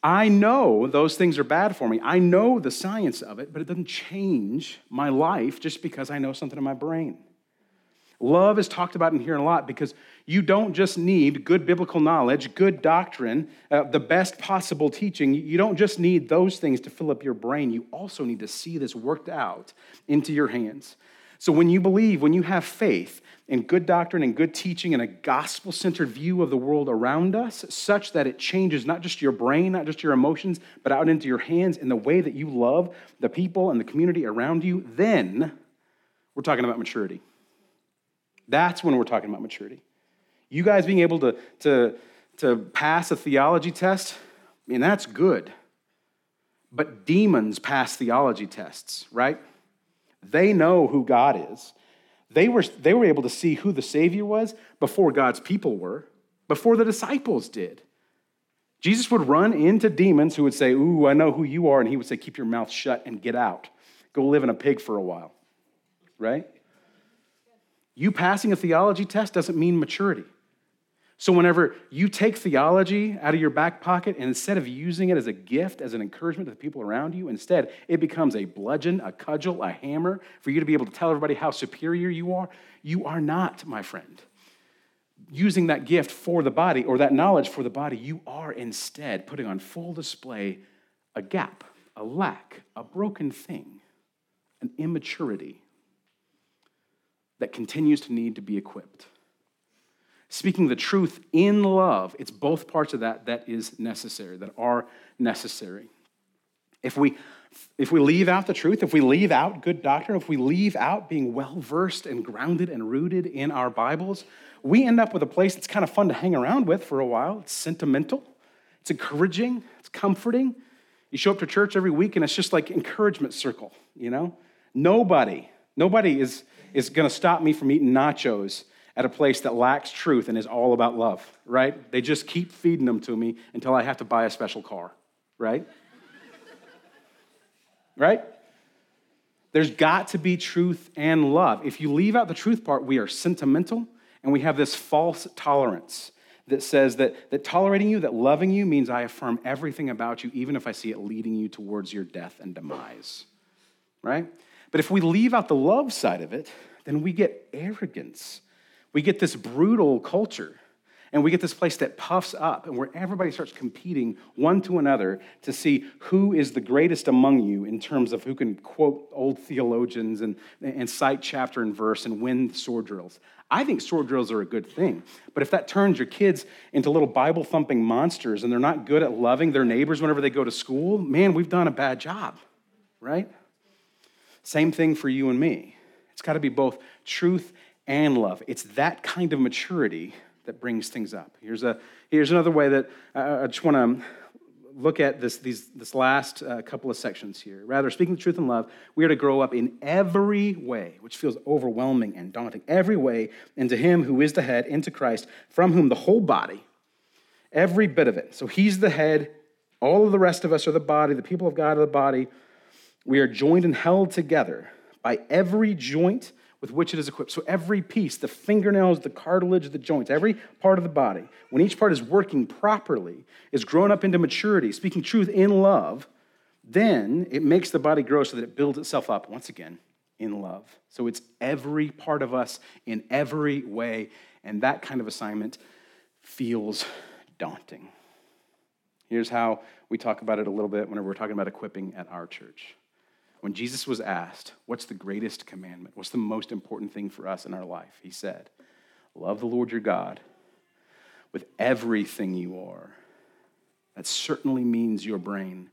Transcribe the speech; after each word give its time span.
I 0.06 0.28
know 0.28 0.86
those 0.86 1.16
things 1.16 1.36
are 1.36 1.42
bad 1.42 1.76
for 1.76 1.88
me. 1.88 1.98
I 2.00 2.20
know 2.20 2.60
the 2.60 2.70
science 2.70 3.22
of 3.22 3.40
it, 3.40 3.52
but 3.52 3.60
it 3.60 3.66
doesn't 3.66 3.88
change 3.88 4.78
my 4.88 5.08
life 5.08 5.58
just 5.58 5.82
because 5.82 6.12
I 6.12 6.18
know 6.18 6.32
something 6.32 6.56
in 6.56 6.62
my 6.62 6.74
brain. 6.74 7.18
Love 8.20 8.60
is 8.60 8.68
talked 8.68 8.94
about 8.94 9.12
in 9.14 9.18
here 9.18 9.34
a 9.34 9.42
lot 9.42 9.66
because 9.66 9.94
you 10.24 10.42
don't 10.42 10.74
just 10.74 10.96
need 10.96 11.44
good 11.44 11.66
biblical 11.66 11.98
knowledge, 11.98 12.54
good 12.54 12.82
doctrine, 12.82 13.48
uh, 13.72 13.82
the 13.82 13.98
best 13.98 14.38
possible 14.38 14.90
teaching. 14.90 15.34
You 15.34 15.58
don't 15.58 15.74
just 15.74 15.98
need 15.98 16.28
those 16.28 16.60
things 16.60 16.80
to 16.82 16.90
fill 16.90 17.10
up 17.10 17.24
your 17.24 17.34
brain. 17.34 17.72
You 17.72 17.86
also 17.90 18.24
need 18.24 18.38
to 18.38 18.48
see 18.48 18.78
this 18.78 18.94
worked 18.94 19.28
out 19.28 19.72
into 20.06 20.32
your 20.32 20.46
hands. 20.46 20.94
So 21.38 21.52
when 21.52 21.68
you 21.68 21.80
believe, 21.80 22.22
when 22.22 22.32
you 22.32 22.42
have 22.42 22.64
faith, 22.64 23.20
and 23.48 23.66
good 23.66 23.86
doctrine 23.86 24.22
and 24.22 24.34
good 24.34 24.52
teaching 24.52 24.92
and 24.92 25.02
a 25.02 25.06
gospel 25.06 25.70
centered 25.70 26.08
view 26.08 26.42
of 26.42 26.50
the 26.50 26.56
world 26.56 26.88
around 26.88 27.36
us, 27.36 27.64
such 27.68 28.12
that 28.12 28.26
it 28.26 28.38
changes 28.38 28.84
not 28.84 29.02
just 29.02 29.22
your 29.22 29.32
brain, 29.32 29.72
not 29.72 29.86
just 29.86 30.02
your 30.02 30.12
emotions, 30.12 30.58
but 30.82 30.90
out 30.90 31.08
into 31.08 31.28
your 31.28 31.38
hands 31.38 31.76
in 31.76 31.88
the 31.88 31.96
way 31.96 32.20
that 32.20 32.34
you 32.34 32.48
love 32.48 32.94
the 33.20 33.28
people 33.28 33.70
and 33.70 33.78
the 33.78 33.84
community 33.84 34.26
around 34.26 34.64
you, 34.64 34.84
then 34.96 35.56
we're 36.34 36.42
talking 36.42 36.64
about 36.64 36.78
maturity. 36.78 37.20
That's 38.48 38.82
when 38.82 38.96
we're 38.96 39.04
talking 39.04 39.30
about 39.30 39.42
maturity. 39.42 39.80
You 40.48 40.62
guys 40.62 40.84
being 40.86 41.00
able 41.00 41.20
to, 41.20 41.36
to, 41.60 41.94
to 42.38 42.56
pass 42.56 43.10
a 43.12 43.16
theology 43.16 43.70
test, 43.70 44.14
I 44.14 44.72
mean, 44.72 44.80
that's 44.80 45.06
good. 45.06 45.52
But 46.72 47.06
demons 47.06 47.60
pass 47.60 47.96
theology 47.96 48.46
tests, 48.46 49.06
right? 49.12 49.40
They 50.30 50.52
know 50.52 50.86
who 50.86 51.04
God 51.04 51.52
is. 51.52 51.72
They 52.30 52.48
were, 52.48 52.62
they 52.62 52.94
were 52.94 53.04
able 53.04 53.22
to 53.22 53.28
see 53.28 53.54
who 53.54 53.72
the 53.72 53.82
Savior 53.82 54.24
was 54.24 54.54
before 54.80 55.12
God's 55.12 55.40
people 55.40 55.76
were, 55.76 56.08
before 56.48 56.76
the 56.76 56.84
disciples 56.84 57.48
did. 57.48 57.82
Jesus 58.80 59.10
would 59.10 59.28
run 59.28 59.52
into 59.52 59.88
demons 59.88 60.36
who 60.36 60.42
would 60.42 60.54
say, 60.54 60.72
Ooh, 60.72 61.06
I 61.06 61.12
know 61.12 61.32
who 61.32 61.44
you 61.44 61.68
are. 61.68 61.80
And 61.80 61.88
he 61.88 61.96
would 61.96 62.06
say, 62.06 62.16
Keep 62.16 62.36
your 62.36 62.46
mouth 62.46 62.70
shut 62.70 63.02
and 63.06 63.22
get 63.22 63.34
out. 63.34 63.68
Go 64.12 64.26
live 64.26 64.42
in 64.42 64.50
a 64.50 64.54
pig 64.54 64.80
for 64.80 64.96
a 64.96 65.02
while. 65.02 65.32
Right? 66.18 66.46
You 67.94 68.12
passing 68.12 68.52
a 68.52 68.56
theology 68.56 69.04
test 69.04 69.32
doesn't 69.32 69.58
mean 69.58 69.78
maturity. 69.78 70.24
So, 71.18 71.32
whenever 71.32 71.76
you 71.88 72.08
take 72.08 72.36
theology 72.36 73.16
out 73.22 73.32
of 73.32 73.40
your 73.40 73.48
back 73.48 73.80
pocket 73.80 74.16
and 74.18 74.28
instead 74.28 74.58
of 74.58 74.68
using 74.68 75.08
it 75.08 75.16
as 75.16 75.26
a 75.26 75.32
gift, 75.32 75.80
as 75.80 75.94
an 75.94 76.02
encouragement 76.02 76.46
to 76.46 76.50
the 76.50 76.56
people 76.56 76.82
around 76.82 77.14
you, 77.14 77.28
instead 77.28 77.72
it 77.88 78.00
becomes 78.00 78.36
a 78.36 78.44
bludgeon, 78.44 79.00
a 79.00 79.10
cudgel, 79.10 79.62
a 79.62 79.72
hammer 79.72 80.20
for 80.42 80.50
you 80.50 80.60
to 80.60 80.66
be 80.66 80.74
able 80.74 80.84
to 80.84 80.92
tell 80.92 81.08
everybody 81.08 81.32
how 81.32 81.50
superior 81.50 82.10
you 82.10 82.34
are, 82.34 82.50
you 82.82 83.06
are 83.06 83.20
not, 83.20 83.64
my 83.66 83.80
friend, 83.80 84.20
using 85.30 85.68
that 85.68 85.86
gift 85.86 86.10
for 86.10 86.42
the 86.42 86.50
body 86.50 86.84
or 86.84 86.98
that 86.98 87.14
knowledge 87.14 87.48
for 87.48 87.62
the 87.62 87.70
body, 87.70 87.96
you 87.96 88.20
are 88.26 88.52
instead 88.52 89.26
putting 89.26 89.46
on 89.46 89.58
full 89.58 89.94
display 89.94 90.58
a 91.14 91.22
gap, 91.22 91.64
a 91.96 92.04
lack, 92.04 92.60
a 92.76 92.84
broken 92.84 93.30
thing, 93.30 93.80
an 94.60 94.70
immaturity 94.76 95.62
that 97.38 97.52
continues 97.52 98.02
to 98.02 98.12
need 98.12 98.34
to 98.34 98.42
be 98.42 98.58
equipped. 98.58 99.06
Speaking 100.28 100.68
the 100.68 100.76
truth 100.76 101.20
in 101.32 101.62
love, 101.62 102.16
it's 102.18 102.30
both 102.30 102.66
parts 102.66 102.92
of 102.94 103.00
that 103.00 103.26
that 103.26 103.48
is 103.48 103.78
necessary, 103.78 104.36
that 104.38 104.52
are 104.58 104.86
necessary. 105.18 105.88
If 106.82 106.96
we 106.96 107.16
if 107.78 107.90
we 107.90 108.00
leave 108.00 108.28
out 108.28 108.46
the 108.46 108.52
truth, 108.52 108.82
if 108.82 108.92
we 108.92 109.00
leave 109.00 109.32
out 109.32 109.62
good 109.62 109.82
doctrine, 109.82 110.16
if 110.16 110.28
we 110.28 110.36
leave 110.36 110.76
out 110.76 111.08
being 111.08 111.32
well 111.32 111.54
versed 111.58 112.04
and 112.04 112.24
grounded 112.24 112.68
and 112.68 112.90
rooted 112.90 113.24
in 113.24 113.50
our 113.50 113.70
Bibles, 113.70 114.24
we 114.62 114.84
end 114.84 115.00
up 115.00 115.14
with 115.14 115.22
a 115.22 115.26
place 115.26 115.54
that's 115.54 115.66
kind 115.66 115.82
of 115.82 115.90
fun 115.90 116.08
to 116.08 116.14
hang 116.14 116.34
around 116.34 116.66
with 116.66 116.84
for 116.84 117.00
a 117.00 117.06
while. 117.06 117.40
It's 117.40 117.52
sentimental, 117.52 118.22
it's 118.80 118.90
encouraging, 118.90 119.62
it's 119.78 119.88
comforting. 119.88 120.54
You 121.10 121.18
show 121.18 121.30
up 121.30 121.38
to 121.38 121.46
church 121.46 121.76
every 121.76 121.90
week 121.90 122.16
and 122.16 122.24
it's 122.24 122.34
just 122.34 122.52
like 122.52 122.70
encouragement 122.70 123.32
circle, 123.32 123.72
you 123.94 124.10
know? 124.10 124.36
Nobody, 124.74 125.48
nobody 125.76 126.20
is, 126.20 126.42
is 126.74 126.90
gonna 126.90 127.08
stop 127.08 127.40
me 127.40 127.52
from 127.52 127.70
eating 127.70 127.92
nachos 127.92 128.64
at 128.96 129.04
a 129.04 129.08
place 129.08 129.42
that 129.42 129.54
lacks 129.54 129.92
truth 129.92 130.28
and 130.28 130.38
is 130.38 130.46
all 130.46 130.72
about 130.72 130.96
love, 130.96 131.24
right? 131.44 131.90
They 131.92 132.00
just 132.00 132.26
keep 132.26 132.50
feeding 132.50 132.86
them 132.86 133.00
to 133.00 133.16
me 133.16 133.36
until 133.52 133.74
I 133.74 133.82
have 133.82 133.98
to 133.98 134.04
buy 134.04 134.24
a 134.24 134.30
special 134.30 134.62
car, 134.62 134.92
right? 135.38 135.68
right? 137.96 138.24
There's 139.52 139.70
got 139.70 140.08
to 140.08 140.18
be 140.18 140.36
truth 140.36 140.90
and 140.96 141.34
love. 141.34 141.64
If 141.64 141.80
you 141.80 141.92
leave 141.92 142.16
out 142.16 142.28
the 142.28 142.34
truth 142.34 142.64
part, 142.64 142.84
we 142.84 142.98
are 142.98 143.06
sentimental 143.06 143.86
and 144.22 144.32
we 144.32 144.40
have 144.40 144.56
this 144.56 144.74
false 144.74 145.28
tolerance 145.36 146.12
that 146.48 146.62
says 146.62 146.96
that, 146.96 147.30
that 147.30 147.44
tolerating 147.44 147.90
you, 147.90 148.00
that 148.00 148.14
loving 148.14 148.50
you, 148.50 148.64
means 148.64 148.88
I 148.88 149.02
affirm 149.02 149.40
everything 149.44 149.90
about 149.90 150.24
you, 150.24 150.30
even 150.32 150.56
if 150.56 150.66
I 150.66 150.72
see 150.72 150.90
it 150.90 150.98
leading 150.98 151.34
you 151.34 151.48
towards 151.48 151.92
your 151.92 152.04
death 152.04 152.38
and 152.40 152.54
demise, 152.54 153.24
right? 154.02 154.26
But 154.70 154.80
if 154.80 154.90
we 154.90 155.00
leave 155.00 155.34
out 155.34 155.48
the 155.48 155.56
love 155.56 155.92
side 155.92 156.22
of 156.22 156.32
it, 156.32 156.50
then 156.84 157.02
we 157.02 157.12
get 157.12 157.48
arrogance. 157.52 158.40
We 158.96 159.02
get 159.02 159.18
this 159.18 159.36
brutal 159.36 160.00
culture 160.00 160.58
and 161.12 161.22
we 161.22 161.30
get 161.30 161.42
this 161.42 161.52
place 161.52 161.76
that 161.76 161.98
puffs 161.98 162.34
up 162.34 162.66
and 162.66 162.78
where 162.78 162.88
everybody 162.94 163.30
starts 163.30 163.52
competing 163.52 164.16
one 164.36 164.62
to 164.62 164.78
another 164.78 165.20
to 165.42 165.52
see 165.52 165.84
who 165.98 166.32
is 166.32 166.52
the 166.52 166.62
greatest 166.62 167.06
among 167.06 167.40
you 167.40 167.66
in 167.66 167.78
terms 167.78 168.14
of 168.14 168.24
who 168.24 168.34
can 168.34 168.54
quote 168.54 169.06
old 169.12 169.38
theologians 169.38 170.22
and, 170.22 170.34
and 170.62 170.88
cite 170.88 171.20
chapter 171.20 171.60
and 171.60 171.76
verse 171.76 172.06
and 172.06 172.22
win 172.22 172.54
sword 172.54 172.86
drills. 172.86 173.20
I 173.50 173.64
think 173.64 173.82
sword 173.82 174.08
drills 174.08 174.32
are 174.32 174.40
a 174.40 174.46
good 174.46 174.66
thing. 174.66 175.02
But 175.34 175.42
if 175.42 175.50
that 175.50 175.68
turns 175.68 175.98
your 175.98 176.06
kids 176.06 176.46
into 176.72 176.88
little 176.88 177.06
Bible 177.06 177.44
thumping 177.44 177.84
monsters 177.84 178.44
and 178.44 178.50
they're 178.50 178.58
not 178.58 178.86
good 178.86 179.02
at 179.02 179.12
loving 179.12 179.52
their 179.52 179.66
neighbors 179.66 180.00
whenever 180.00 180.22
they 180.22 180.30
go 180.30 180.42
to 180.42 180.50
school, 180.50 180.96
man, 180.96 181.34
we've 181.34 181.50
done 181.50 181.68
a 181.68 181.70
bad 181.70 182.00
job, 182.00 182.38
right? 183.02 183.30
Same 184.42 184.72
thing 184.72 184.94
for 184.94 185.10
you 185.10 185.28
and 185.28 185.38
me. 185.38 185.76
It's 186.14 186.22
got 186.22 186.32
to 186.32 186.40
be 186.40 186.48
both 186.48 186.78
truth 187.04 187.52
and 187.86 188.18
love. 188.18 188.42
It's 188.46 188.62
that 188.74 189.02
kind 189.02 189.32
of 189.32 189.40
maturity 189.40 190.14
that 190.44 190.60
brings 190.60 190.88
things 190.88 191.14
up. 191.14 191.36
Here's, 191.40 191.62
a, 191.62 191.78
here's 192.10 192.30
another 192.30 192.50
way 192.50 192.68
that 192.68 192.90
I 193.14 193.46
just 193.46 193.64
want 193.64 193.76
to 193.76 194.06
look 194.76 195.00
at 195.00 195.20
this, 195.20 195.38
these, 195.38 195.68
this 195.68 195.94
last 195.94 196.42
uh, 196.42 196.60
couple 196.62 196.90
of 196.90 196.96
sections 196.96 197.40
here. 197.40 197.64
Rather, 197.64 197.90
speaking 197.90 198.14
the 198.14 198.20
truth 198.20 198.36
in 198.36 198.46
love, 198.46 198.70
we 198.94 199.04
are 199.04 199.08
to 199.08 199.16
grow 199.16 199.40
up 199.40 199.54
in 199.54 199.72
every 199.80 200.54
way, 200.54 200.98
which 201.00 201.16
feels 201.16 201.36
overwhelming 201.46 202.16
and 202.16 202.32
daunting, 202.32 202.60
every 202.68 202.96
way 202.96 203.30
into 203.56 203.76
Him 203.76 204.04
who 204.04 204.20
is 204.20 204.34
the 204.34 204.42
head, 204.42 204.66
into 204.66 204.90
Christ, 204.90 205.26
from 205.48 205.72
whom 205.72 205.88
the 205.88 205.94
whole 205.94 206.20
body, 206.20 206.62
every 207.52 207.86
bit 207.86 208.06
of 208.06 208.18
it. 208.18 208.34
So 208.34 208.46
He's 208.46 208.78
the 208.78 208.90
head, 208.90 209.30
all 209.80 210.04
of 210.04 210.12
the 210.12 210.18
rest 210.18 210.44
of 210.44 210.52
us 210.52 210.66
are 210.66 210.72
the 210.72 210.80
body, 210.80 211.14
the 211.14 211.22
people 211.22 211.46
of 211.46 211.54
God 211.54 211.78
are 211.78 211.80
the 211.80 211.86
body. 211.86 212.26
We 213.06 213.18
are 213.20 213.28
joined 213.28 213.64
and 213.64 213.74
held 213.74 214.10
together 214.10 214.70
by 215.02 215.20
every 215.30 215.74
joint 215.74 216.32
with 216.66 216.74
which 216.74 216.92
it 216.94 216.98
is 216.98 217.08
equipped. 217.08 217.30
So 217.30 217.42
every 217.46 217.80
piece, 217.80 218.16
the 218.16 218.28
fingernails, 218.28 219.00
the 219.00 219.10
cartilage, 219.10 219.70
the 219.70 219.78
joints, 219.78 220.10
every 220.10 220.34
part 220.60 220.78
of 220.78 220.82
the 220.82 220.90
body, 220.90 221.28
when 221.50 221.62
each 221.62 221.78
part 221.78 221.92
is 221.92 222.02
working 222.02 222.46
properly, 222.46 223.24
is 223.52 223.64
grown 223.64 223.92
up 223.92 224.04
into 224.04 224.18
maturity, 224.18 224.72
speaking 224.72 225.02
truth 225.02 225.28
in 225.28 225.62
love, 225.62 226.08
then 226.64 227.28
it 227.30 227.42
makes 227.42 227.70
the 227.70 227.78
body 227.78 228.02
grow 228.02 228.24
so 228.24 228.36
that 228.36 228.42
it 228.42 228.56
builds 228.56 228.78
itself 228.78 229.08
up 229.08 229.30
once 229.30 229.48
again 229.48 229.78
in 230.18 230.42
love. 230.42 230.64
So 230.88 231.06
it's 231.06 231.22
every 231.40 231.90
part 231.90 232.22
of 232.22 232.34
us 232.34 232.58
in 232.86 233.04
every 233.10 233.62
way, 233.62 234.08
and 234.42 234.62
that 234.62 234.82
kind 234.82 235.00
of 235.00 235.06
assignment 235.06 235.58
feels 236.22 236.84
daunting. 237.38 237.88
Here's 239.08 239.28
how 239.28 239.60
we 239.88 239.98
talk 239.98 240.22
about 240.22 240.40
it 240.40 240.48
a 240.48 240.50
little 240.50 240.68
bit 240.68 240.88
whenever 240.88 241.06
we're 241.06 241.14
talking 241.14 241.34
about 241.34 241.46
equipping 241.46 241.94
at 241.96 242.10
our 242.10 242.26
church. 242.26 242.74
When 243.40 243.54
Jesus 243.54 243.86
was 243.86 244.00
asked, 244.00 244.52
What's 244.66 244.86
the 244.86 244.94
greatest 244.94 245.46
commandment? 245.46 245.96
What's 245.96 246.10
the 246.10 246.18
most 246.18 246.52
important 246.52 246.92
thing 246.92 247.10
for 247.10 247.28
us 247.28 247.46
in 247.46 247.54
our 247.54 247.64
life? 247.64 247.98
He 248.02 248.10
said, 248.10 248.50
Love 249.14 249.40
the 249.40 249.46
Lord 249.46 249.70
your 249.70 249.80
God 249.80 250.20
with 251.32 251.46
everything 251.58 252.34
you 252.34 252.60
are. 252.60 252.90
That 253.94 254.06
certainly 254.06 254.64
means 254.64 255.04
your 255.04 255.18
brain. 255.18 255.70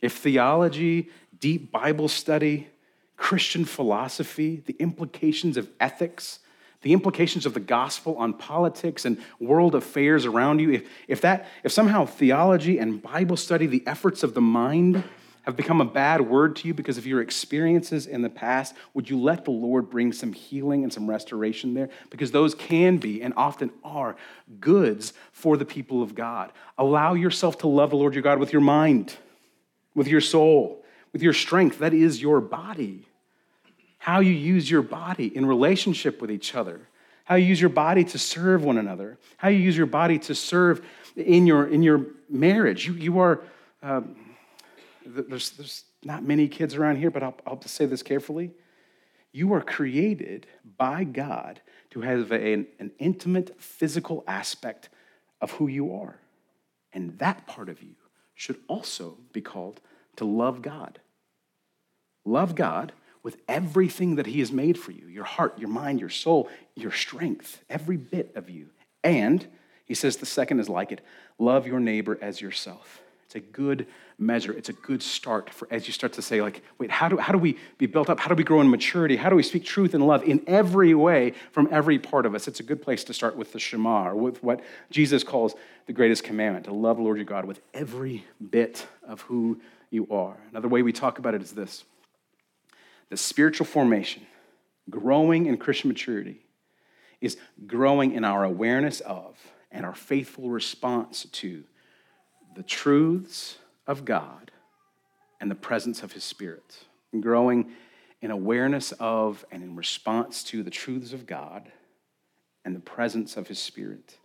If 0.00 0.14
theology, 0.14 1.10
deep 1.38 1.70
Bible 1.70 2.08
study, 2.08 2.68
Christian 3.16 3.64
philosophy, 3.64 4.62
the 4.64 4.76
implications 4.78 5.56
of 5.56 5.68
ethics, 5.78 6.38
the 6.82 6.94
implications 6.94 7.44
of 7.44 7.52
the 7.52 7.60
gospel 7.60 8.16
on 8.16 8.32
politics 8.32 9.04
and 9.04 9.18
world 9.38 9.74
affairs 9.74 10.24
around 10.24 10.58
you, 10.58 10.70
if, 10.70 10.88
if, 11.06 11.20
that, 11.20 11.46
if 11.62 11.70
somehow 11.70 12.06
theology 12.06 12.78
and 12.78 13.02
Bible 13.02 13.36
study, 13.36 13.66
the 13.66 13.86
efforts 13.86 14.22
of 14.22 14.32
the 14.32 14.40
mind, 14.40 15.04
have 15.42 15.56
become 15.56 15.80
a 15.80 15.84
bad 15.84 16.20
word 16.20 16.56
to 16.56 16.68
you 16.68 16.74
because 16.74 16.98
of 16.98 17.06
your 17.06 17.22
experiences 17.22 18.06
in 18.06 18.22
the 18.22 18.28
past, 18.28 18.74
would 18.92 19.08
you 19.08 19.18
let 19.18 19.44
the 19.44 19.50
Lord 19.50 19.88
bring 19.88 20.12
some 20.12 20.32
healing 20.32 20.82
and 20.82 20.92
some 20.92 21.08
restoration 21.08 21.72
there? 21.74 21.88
Because 22.10 22.30
those 22.30 22.54
can 22.54 22.98
be 22.98 23.22
and 23.22 23.32
often 23.36 23.70
are 23.82 24.16
goods 24.60 25.12
for 25.32 25.56
the 25.56 25.64
people 25.64 26.02
of 26.02 26.14
God. 26.14 26.52
Allow 26.76 27.14
yourself 27.14 27.58
to 27.58 27.68
love 27.68 27.90
the 27.90 27.96
Lord 27.96 28.14
your 28.14 28.22
God 28.22 28.38
with 28.38 28.52
your 28.52 28.60
mind, 28.60 29.16
with 29.94 30.08
your 30.08 30.20
soul, 30.20 30.84
with 31.12 31.22
your 31.22 31.32
strength. 31.32 31.78
That 31.78 31.94
is 31.94 32.20
your 32.20 32.40
body. 32.40 33.06
How 33.98 34.20
you 34.20 34.32
use 34.32 34.70
your 34.70 34.82
body 34.82 35.34
in 35.34 35.46
relationship 35.46 36.20
with 36.20 36.30
each 36.30 36.54
other, 36.54 36.80
how 37.24 37.34
you 37.34 37.46
use 37.46 37.60
your 37.60 37.70
body 37.70 38.04
to 38.04 38.18
serve 38.18 38.64
one 38.64 38.78
another, 38.78 39.18
how 39.36 39.48
you 39.48 39.58
use 39.58 39.76
your 39.76 39.86
body 39.86 40.18
to 40.20 40.34
serve 40.34 40.84
in 41.16 41.46
your, 41.46 41.66
in 41.66 41.82
your 41.82 42.06
marriage. 42.28 42.86
You, 42.86 42.92
you 42.94 43.18
are. 43.18 43.42
Um, 43.82 44.16
there's, 45.14 45.50
there's 45.50 45.84
not 46.04 46.24
many 46.24 46.48
kids 46.48 46.74
around 46.74 46.96
here, 46.96 47.10
but 47.10 47.22
I'll, 47.22 47.36
I'll 47.46 47.62
say 47.62 47.86
this 47.86 48.02
carefully. 48.02 48.52
You 49.32 49.52
are 49.54 49.60
created 49.60 50.46
by 50.76 51.04
God 51.04 51.60
to 51.90 52.00
have 52.00 52.32
an, 52.32 52.66
an 52.78 52.92
intimate 52.98 53.60
physical 53.60 54.24
aspect 54.26 54.88
of 55.40 55.52
who 55.52 55.68
you 55.68 55.94
are. 55.94 56.18
And 56.92 57.18
that 57.18 57.46
part 57.46 57.68
of 57.68 57.82
you 57.82 57.94
should 58.34 58.56
also 58.68 59.18
be 59.32 59.40
called 59.40 59.80
to 60.16 60.24
love 60.24 60.62
God. 60.62 60.98
Love 62.24 62.54
God 62.54 62.92
with 63.22 63.36
everything 63.48 64.16
that 64.16 64.26
He 64.26 64.40
has 64.40 64.50
made 64.50 64.78
for 64.78 64.92
you 64.92 65.06
your 65.06 65.24
heart, 65.24 65.58
your 65.58 65.68
mind, 65.68 66.00
your 66.00 66.08
soul, 66.08 66.48
your 66.74 66.92
strength, 66.92 67.62
every 67.68 67.96
bit 67.96 68.32
of 68.34 68.50
you. 68.50 68.70
And 69.04 69.46
He 69.84 69.94
says 69.94 70.16
the 70.16 70.26
second 70.26 70.60
is 70.60 70.68
like 70.68 70.90
it 70.92 71.00
love 71.38 71.66
your 71.66 71.80
neighbor 71.80 72.18
as 72.20 72.40
yourself. 72.40 73.00
It's 73.30 73.36
a 73.36 73.40
good 73.52 73.86
measure. 74.18 74.52
It's 74.52 74.70
a 74.70 74.72
good 74.72 75.04
start 75.04 75.50
for 75.50 75.68
as 75.70 75.86
you 75.86 75.92
start 75.92 76.14
to 76.14 76.22
say, 76.22 76.42
like, 76.42 76.64
wait, 76.78 76.90
how 76.90 77.08
do, 77.08 77.16
how 77.16 77.32
do 77.32 77.38
we 77.38 77.58
be 77.78 77.86
built 77.86 78.10
up? 78.10 78.18
How 78.18 78.28
do 78.28 78.34
we 78.34 78.42
grow 78.42 78.60
in 78.60 78.68
maturity? 78.68 79.14
How 79.14 79.30
do 79.30 79.36
we 79.36 79.44
speak 79.44 79.64
truth 79.64 79.94
and 79.94 80.04
love 80.04 80.24
in 80.24 80.42
every 80.48 80.94
way 80.94 81.34
from 81.52 81.68
every 81.70 82.00
part 82.00 82.26
of 82.26 82.34
us? 82.34 82.48
It's 82.48 82.58
a 82.58 82.64
good 82.64 82.82
place 82.82 83.04
to 83.04 83.14
start 83.14 83.36
with 83.36 83.52
the 83.52 83.60
Shema, 83.60 84.08
or 84.08 84.16
with 84.16 84.42
what 84.42 84.64
Jesus 84.90 85.22
calls 85.22 85.54
the 85.86 85.92
greatest 85.92 86.24
commandment 86.24 86.64
to 86.64 86.72
love 86.72 86.98
Lord 86.98 87.18
your 87.18 87.24
God 87.24 87.44
with 87.44 87.60
every 87.72 88.24
bit 88.50 88.84
of 89.06 89.20
who 89.20 89.60
you 89.90 90.08
are. 90.10 90.36
Another 90.50 90.66
way 90.66 90.82
we 90.82 90.92
talk 90.92 91.20
about 91.20 91.36
it 91.36 91.40
is 91.40 91.52
this 91.52 91.84
the 93.10 93.16
spiritual 93.16 93.64
formation, 93.64 94.26
growing 94.90 95.46
in 95.46 95.56
Christian 95.56 95.86
maturity, 95.86 96.40
is 97.20 97.36
growing 97.68 98.10
in 98.10 98.24
our 98.24 98.42
awareness 98.42 98.98
of 98.98 99.36
and 99.70 99.86
our 99.86 99.94
faithful 99.94 100.50
response 100.50 101.26
to 101.30 101.62
the 102.54 102.62
truths 102.62 103.58
of 103.86 104.04
God 104.04 104.50
and 105.40 105.50
the 105.50 105.54
presence 105.54 106.02
of 106.02 106.12
His 106.12 106.24
Spirit, 106.24 106.84
and 107.12 107.22
growing 107.22 107.72
in 108.20 108.30
awareness 108.30 108.92
of 108.92 109.44
and 109.50 109.62
in 109.62 109.76
response 109.76 110.42
to 110.44 110.62
the 110.62 110.70
truths 110.70 111.12
of 111.12 111.26
God 111.26 111.70
and 112.64 112.76
the 112.76 112.80
presence 112.80 113.36
of 113.36 113.48
His 113.48 113.58
Spirit, 113.58 114.18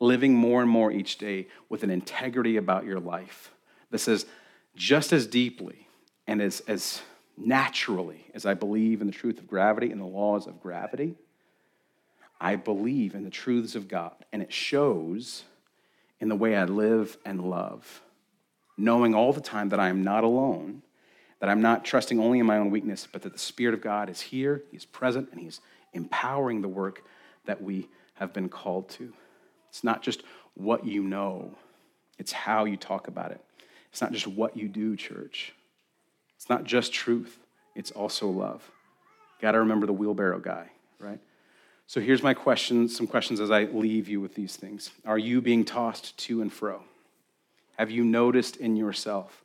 living 0.00 0.34
more 0.34 0.62
and 0.62 0.70
more 0.70 0.90
each 0.90 1.18
day 1.18 1.48
with 1.68 1.82
an 1.82 1.90
integrity 1.90 2.56
about 2.56 2.84
your 2.84 3.00
life 3.00 3.52
that 3.90 3.98
says, 3.98 4.26
just 4.74 5.12
as 5.12 5.26
deeply 5.26 5.86
and 6.26 6.40
as, 6.40 6.60
as 6.66 7.02
naturally 7.36 8.24
as 8.34 8.46
I 8.46 8.54
believe 8.54 9.00
in 9.00 9.06
the 9.06 9.12
truth 9.12 9.38
of 9.38 9.46
gravity 9.46 9.90
and 9.90 10.00
the 10.00 10.06
laws 10.06 10.46
of 10.46 10.60
gravity, 10.60 11.16
I 12.40 12.56
believe 12.56 13.14
in 13.14 13.24
the 13.24 13.30
truths 13.30 13.74
of 13.74 13.88
God, 13.88 14.24
and 14.32 14.42
it 14.42 14.52
shows 14.52 15.44
in 16.20 16.28
the 16.28 16.36
way 16.36 16.56
I 16.56 16.64
live 16.64 17.16
and 17.24 17.48
love, 17.50 18.02
knowing 18.76 19.14
all 19.14 19.32
the 19.32 19.40
time 19.40 19.70
that 19.70 19.80
I 19.80 19.88
am 19.88 20.02
not 20.02 20.24
alone, 20.24 20.82
that 21.40 21.48
I'm 21.48 21.60
not 21.60 21.84
trusting 21.84 22.18
only 22.18 22.38
in 22.38 22.46
my 22.46 22.58
own 22.58 22.70
weakness, 22.70 23.06
but 23.10 23.22
that 23.22 23.32
the 23.32 23.38
Spirit 23.38 23.74
of 23.74 23.80
God 23.80 24.08
is 24.08 24.20
here, 24.20 24.62
He's 24.70 24.84
present, 24.84 25.28
and 25.30 25.40
He's 25.40 25.60
empowering 25.92 26.62
the 26.62 26.68
work 26.68 27.02
that 27.44 27.62
we 27.62 27.88
have 28.14 28.32
been 28.32 28.48
called 28.48 28.88
to. 28.90 29.12
It's 29.68 29.84
not 29.84 30.02
just 30.02 30.22
what 30.54 30.86
you 30.86 31.02
know, 31.02 31.54
it's 32.18 32.32
how 32.32 32.64
you 32.64 32.76
talk 32.76 33.08
about 33.08 33.32
it. 33.32 33.40
It's 33.90 34.00
not 34.00 34.12
just 34.12 34.26
what 34.26 34.56
you 34.56 34.68
do, 34.68 34.96
church. 34.96 35.52
It's 36.36 36.48
not 36.48 36.64
just 36.64 36.92
truth, 36.92 37.38
it's 37.74 37.90
also 37.90 38.28
love. 38.28 38.70
Got 39.40 39.52
to 39.52 39.60
remember 39.60 39.86
the 39.86 39.92
wheelbarrow 39.92 40.38
guy, 40.38 40.70
right? 40.98 41.20
So 41.86 42.00
here's 42.00 42.22
my 42.22 42.34
questions, 42.34 42.96
some 42.96 43.06
questions 43.06 43.40
as 43.40 43.50
I 43.50 43.64
leave 43.64 44.08
you 44.08 44.20
with 44.20 44.34
these 44.34 44.56
things. 44.56 44.90
Are 45.04 45.18
you 45.18 45.40
being 45.40 45.64
tossed 45.64 46.16
to 46.18 46.40
and 46.40 46.52
fro? 46.52 46.82
Have 47.76 47.90
you 47.90 48.04
noticed 48.04 48.56
in 48.56 48.76
yourself 48.76 49.44